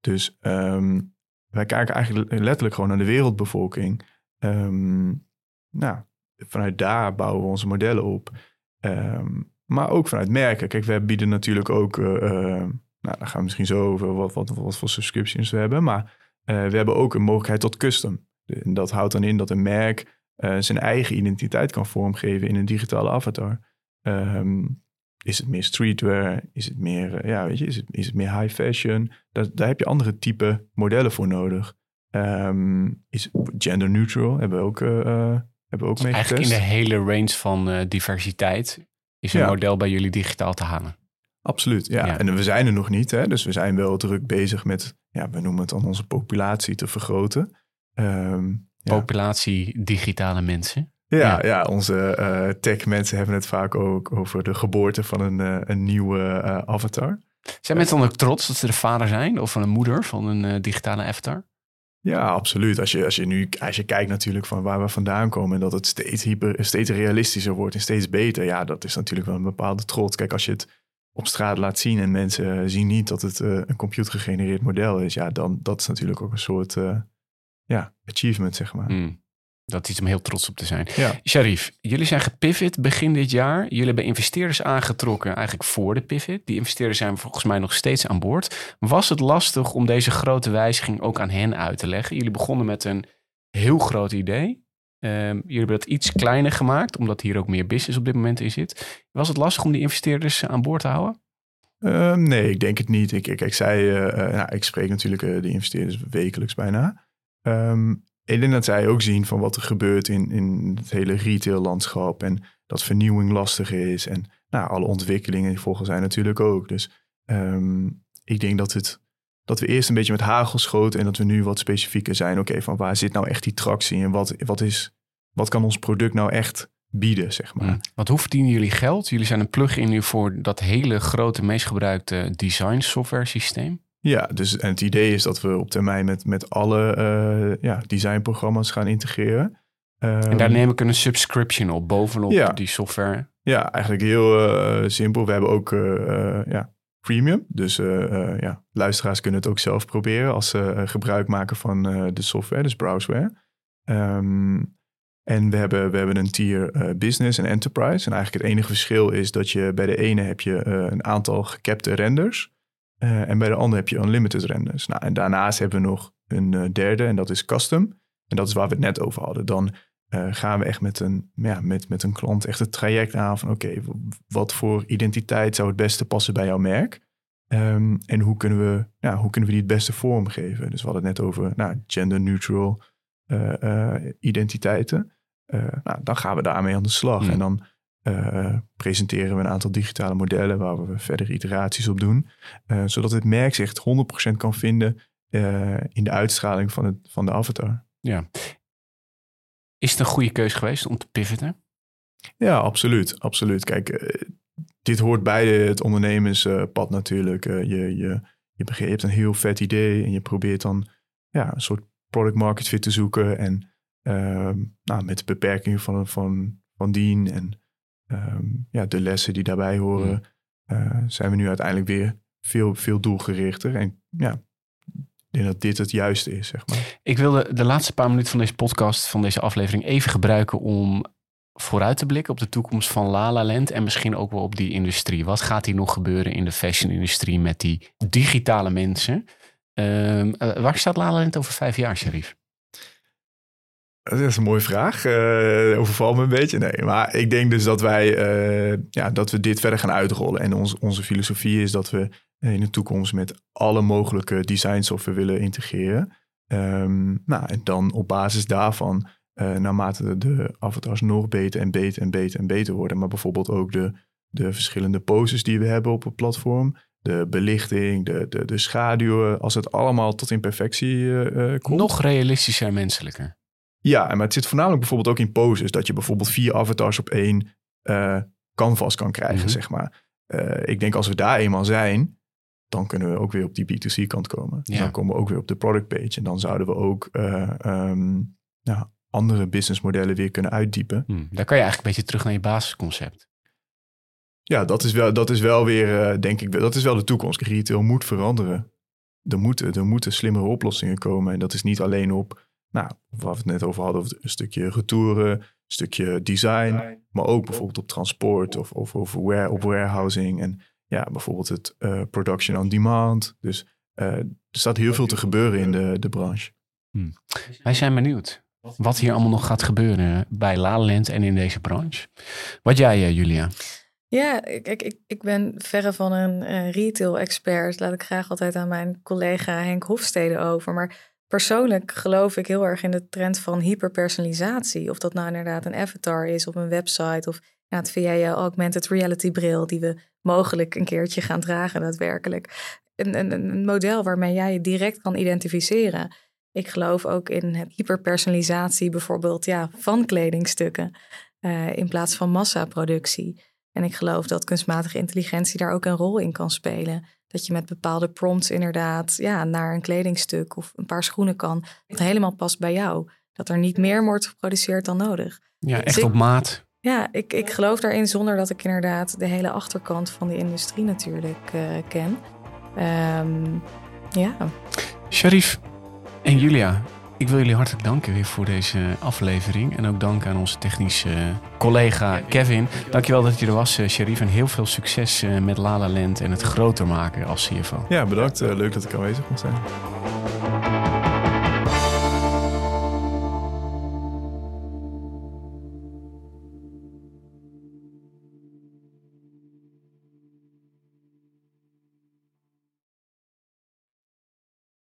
[0.00, 1.00] Dus ehm,
[1.52, 4.02] wij kijken eigenlijk letterlijk gewoon naar de wereldbevolking.
[4.38, 5.08] Ehm,
[5.70, 5.98] nou,
[6.36, 8.30] vanuit daar bouwen we onze modellen op.
[8.80, 10.68] Ehm, maar ook vanuit merken.
[10.68, 12.10] Kijk, we bieden natuurlijk ook, eh,
[13.00, 15.82] nou, daar gaan we misschien zo over wat, wat, voor subscriptions we hebben.
[15.82, 18.26] Maar eh, we hebben ook een mogelijkheid tot custom.
[18.46, 20.20] En dat houdt dan in dat een merk
[20.58, 23.60] zijn eigen identiteit kan vormgeven in een digitale avatar.
[24.00, 24.64] Ehm,
[25.22, 26.42] is het meer streetwear?
[26.52, 29.12] Is het meer, eh, ja, weet je, is het, is het meer high fashion?
[29.32, 31.74] Daar, daar heb je andere type modellen voor nodig.
[32.10, 34.38] Ehm, is gender neutral?
[34.38, 34.88] Hebben we ook, eh,
[35.66, 38.86] hebben we ook mee Eigenlijk in de hele range van diversiteit
[39.18, 39.46] is een Ja.
[39.46, 40.96] model bij jullie digitaal te halen.
[41.42, 42.06] Absoluut, ja.
[42.06, 42.18] Ja.
[42.18, 43.26] En we zijn er nog niet, hè?
[43.26, 46.86] dus we zijn wel druk bezig met, ja, we noemen het dan onze populatie te
[46.86, 47.56] vergroten.
[47.94, 48.98] Ehm, ja.
[48.98, 50.91] Populatie digitale mensen.
[51.18, 51.62] Ja, ja.
[51.62, 56.18] onze eh tech-mensen hebben het vaak ook over de geboorte van een, eh, een nieuwe
[56.18, 57.18] eh, avatar.
[57.60, 60.26] Zijn mensen dan ook trots dat ze de vader zijn of van een moeder van
[60.26, 61.44] een digitale avatar?
[62.00, 62.78] Ja, absoluut.
[62.78, 65.60] Als je, als je nu als je kijkt natuurlijk van waar we vandaan komen en
[65.60, 69.36] dat het steeds, hyper, steeds realistischer wordt en steeds beter, ja, dat is natuurlijk wel
[69.36, 70.16] een bepaalde trots.
[70.16, 70.68] Kijk, als je het
[71.12, 75.30] op straat laat zien en mensen zien niet dat het een computergegenereerd model is, ja,
[75.30, 76.76] dan dat is natuurlijk ook een soort
[77.64, 78.86] ja, achievement, zeg maar.
[78.86, 79.21] Hmm.
[79.64, 80.86] Dat is iets om heel trots op te zijn.
[80.96, 81.20] Ja.
[81.24, 83.62] Sharif, jullie zijn gepivot begin dit jaar.
[83.68, 86.40] Jullie hebben investeerders aangetrokken eigenlijk voor de pivot.
[86.44, 88.76] Die investeerders zijn volgens mij nog steeds aan boord.
[88.78, 92.16] Was het lastig om deze grote wijziging ook aan hen uit te leggen?
[92.16, 93.04] Jullie begonnen met een
[93.50, 94.64] heel groot idee.
[94.98, 98.40] Ehm, jullie hebben dat iets kleiner gemaakt, omdat hier ook meer business op dit moment
[98.40, 99.04] in zit.
[99.10, 101.20] Was het lastig om die investeerders aan boord te houden?
[101.78, 103.12] Ehm, nee, ik denk het niet.
[103.12, 107.06] Ik, ik, ik zei, eh, eh, nou, ik spreek natuurlijk eh, de investeerders wekelijks bijna.
[107.40, 107.94] Ehm,
[108.24, 112.22] ik denk dat zij ook zien van wat er gebeurt in, in het hele retaillandschap
[112.22, 114.06] en dat vernieuwing lastig is.
[114.06, 116.68] En nou, alle ontwikkelingen die volgen zij natuurlijk ook.
[116.68, 116.90] Dus
[117.24, 117.86] ehm,
[118.24, 119.00] ik denk dat, het,
[119.44, 122.38] dat we eerst een beetje met hagel schoten en dat we nu wat specifieker zijn.
[122.38, 124.94] Oké, van waar zit nou echt die tractie en wat, wat, is,
[125.32, 127.80] wat kan ons product nou echt bieden, zeg maar.
[127.94, 129.08] Want hoe verdienen jullie geld?
[129.08, 133.80] Jullie zijn een plug-in nu voor dat hele grote, meest gebruikte design software systeem.
[134.04, 137.82] Ja, dus en het idee is dat we op termijn met, met alle eh, ja,
[137.86, 139.58] designprogramma's gaan integreren.
[139.98, 142.52] en daar Ehm, neem ik een subscription op, bovenop Ja.
[142.52, 143.30] die software.
[143.42, 145.26] Ja, eigenlijk heel eh, simpel.
[145.26, 147.44] We hebben ook eh, ja, premium.
[147.48, 147.76] Dus
[148.40, 151.82] ja, luisteraars kunnen het ook zelf proberen als ze gebruik maken van
[152.14, 153.32] de software, dus browseware.
[153.84, 154.62] Ehm,
[155.22, 158.06] en we hebben, we hebben een tier business en enterprise.
[158.06, 161.42] En eigenlijk het enige verschil is dat je bij de ene heb je een aantal
[161.42, 162.50] gecapte renders.
[163.02, 164.86] Eh, en bij de andere heb je unlimited renders.
[164.86, 167.82] Nou, en daarnaast hebben we nog een eh, derde en dat is custom.
[168.26, 169.46] En dat is waar we het net over hadden.
[169.46, 169.74] Dan
[170.08, 173.38] eh, gaan we echt met een, ja, met, met een klant echt het traject aan
[173.38, 173.82] van oké,
[174.28, 177.00] wat voor identiteit zou het beste passen bij jouw merk?
[177.46, 180.70] Ehm, en hoe kunnen, we, ja, hoe kunnen we die het beste vormgeven?
[180.70, 182.82] Dus we hadden het net over nou, gender neutral
[184.18, 185.12] identiteiten.
[185.82, 187.28] Nou, dan gaan we daarmee aan de slag.
[187.28, 187.64] En dan
[188.02, 192.28] eh, presenteren we een aantal digitale modellen waar we verder iteraties op doen.
[192.66, 194.98] eh, zodat het merk zich 100% kan vinden
[195.28, 197.84] eh, in de uitstraling van, het, van de avatar.
[198.00, 198.30] Ja.
[199.78, 201.62] Is het een goede keuze geweest om te pivoten?
[202.36, 203.20] Ja, absoluut.
[203.20, 203.64] absoluut.
[203.64, 204.16] Kijk,
[204.82, 207.44] dit hoort bij het ondernemerspad natuurlijk.
[207.44, 208.20] Je, je,
[208.52, 210.88] je hebt een heel vet idee en je probeert dan
[211.28, 213.38] ja, een soort product market fit te zoeken.
[213.38, 213.72] En
[214.02, 217.61] ehm, nou, met de beperkingen van, van, van dien en
[218.06, 220.22] ehm, ja, de lessen die daarbij horen,
[220.64, 223.76] eh, zijn we nu uiteindelijk weer veel, veel doelgerichter.
[223.76, 224.32] En ja,
[224.92, 226.98] ik denk dat dit het juiste is, zeg maar.
[227.02, 231.04] Ik wilde de laatste paar minuten van deze podcast, van deze aflevering, even gebruiken om
[231.52, 234.56] vooruit te blikken op de toekomst van La La Land en misschien ook wel op
[234.56, 235.24] die industrie.
[235.24, 239.24] Wat gaat hier nog gebeuren in de fashion-industrie met die digitale mensen?
[239.74, 242.36] Ehm, eh, waar staat La La Land over vijf jaar, Sharif?
[244.02, 245.04] Dat is een mooie vraag.
[245.04, 246.58] Uh, overval me een beetje.
[246.58, 248.18] Nee, maar ik denk dus dat wij
[248.72, 250.40] uh, ja, dat we dit verder gaan uitrollen.
[250.40, 255.40] En onze filosofie is dat we in de toekomst met alle mogelijke design software willen
[255.40, 256.16] integreren.
[256.46, 262.02] Um, nou, en dan op basis daarvan, uh, naarmate de avatars nog beter en beter
[262.02, 263.92] en beter en beter worden, maar bijvoorbeeld ook de,
[264.28, 269.40] de verschillende poses die we hebben op het platform, de belichting, de, de, de schaduwen,
[269.40, 271.12] als het allemaal tot in perfectie
[271.58, 271.78] komt.
[271.78, 273.40] Nog realistischer en menselijker.
[273.82, 275.70] Ja, maar het zit voornamelijk bijvoorbeeld ook in poses.
[275.70, 277.48] Dat je bijvoorbeeld vier avatars op één
[277.82, 278.20] uh,
[278.54, 279.50] canvas kan krijgen, mm -hmm.
[279.50, 280.04] zeg maar.
[280.26, 282.18] Uh, ik denk als we daar eenmaal zijn,
[282.68, 284.60] dan kunnen we ook weer op die B2C kant komen.
[284.62, 284.78] Ja.
[284.78, 286.16] Dan komen we ook weer op de product page.
[286.16, 291.04] En dan zouden we ook uh, um, nou, andere businessmodellen weer kunnen uitdiepen.
[291.06, 293.28] Hmm, daar kan je eigenlijk een beetje terug naar je basisconcept.
[294.42, 297.04] Ja, dat is wel, dat is wel weer, uh, denk ik, dat is wel de
[297.04, 297.40] toekomst.
[297.40, 298.72] Retail moet veranderen.
[299.22, 301.32] Er moeten, er moeten slimmere oplossingen komen.
[301.32, 304.70] En dat is niet alleen op, nou, waar we het net over hadden, een stukje
[304.70, 310.40] retouren, een stukje design, maar ook bijvoorbeeld op transport of, of, of ware, op warehousing.
[310.40, 313.36] En ja, bijvoorbeeld het uh, production on demand.
[313.40, 316.52] Dus uh, er staat heel veel te gebeuren in de, de branche.
[316.90, 317.12] Hmm.
[317.62, 318.44] Wij zijn benieuwd
[318.76, 322.08] wat hier allemaal nog gaat gebeuren bij Lalaland en in deze branche.
[322.62, 323.48] Wat jij, uh, Julia?
[324.08, 327.80] Ja, kijk, ik, ik ben verre van een uh, retail-expert.
[327.80, 330.72] Laat ik graag altijd aan mijn collega Henk Hofstede over.
[330.72, 334.90] Maar persoonlijk geloof ik heel erg in de trend van hyperpersonalisatie.
[334.90, 338.26] Of dat nou inderdaad een avatar is op een website of ja, het via je
[338.26, 342.78] augmented reality bril die we mogelijk een keertje gaan dragen daadwerkelijk.
[342.94, 346.16] Een, een, een model waarmee jij je direct kan identificeren.
[346.50, 350.96] Ik geloof ook in hyperpersonalisatie bijvoorbeeld ja, van kledingstukken
[351.40, 353.42] uh, in plaats van massaproductie.
[353.72, 357.06] En ik geloof dat kunstmatige intelligentie daar ook een rol in kan spelen.
[357.32, 361.64] Dat je met bepaalde prompts inderdaad ja, naar een kledingstuk of een paar schoenen kan.
[361.86, 363.08] Dat helemaal past bij jou.
[363.32, 365.40] Dat er niet meer wordt geproduceerd dan nodig.
[365.58, 366.64] Ja, echt dus ik, op maat.
[366.80, 370.84] Ja, ik, ik geloof daarin zonder dat ik inderdaad de hele achterkant van die industrie
[370.84, 372.18] natuurlijk uh, ken.
[372.78, 373.62] Um,
[374.10, 374.36] ja.
[375.10, 375.60] Sharif
[376.22, 376.82] en Julia,
[377.22, 379.76] ik wil jullie hartelijk danken weer voor deze aflevering.
[379.76, 381.10] En ook dank aan onze technische
[381.58, 382.68] collega Kevin.
[382.90, 384.20] Dankjewel dat je er was, Sharif.
[384.20, 387.84] En heel veel succes met Lala Land en het groter maken als CFO.
[387.88, 388.40] Ja, bedankt.
[388.40, 389.54] Leuk dat ik aanwezig mocht zijn.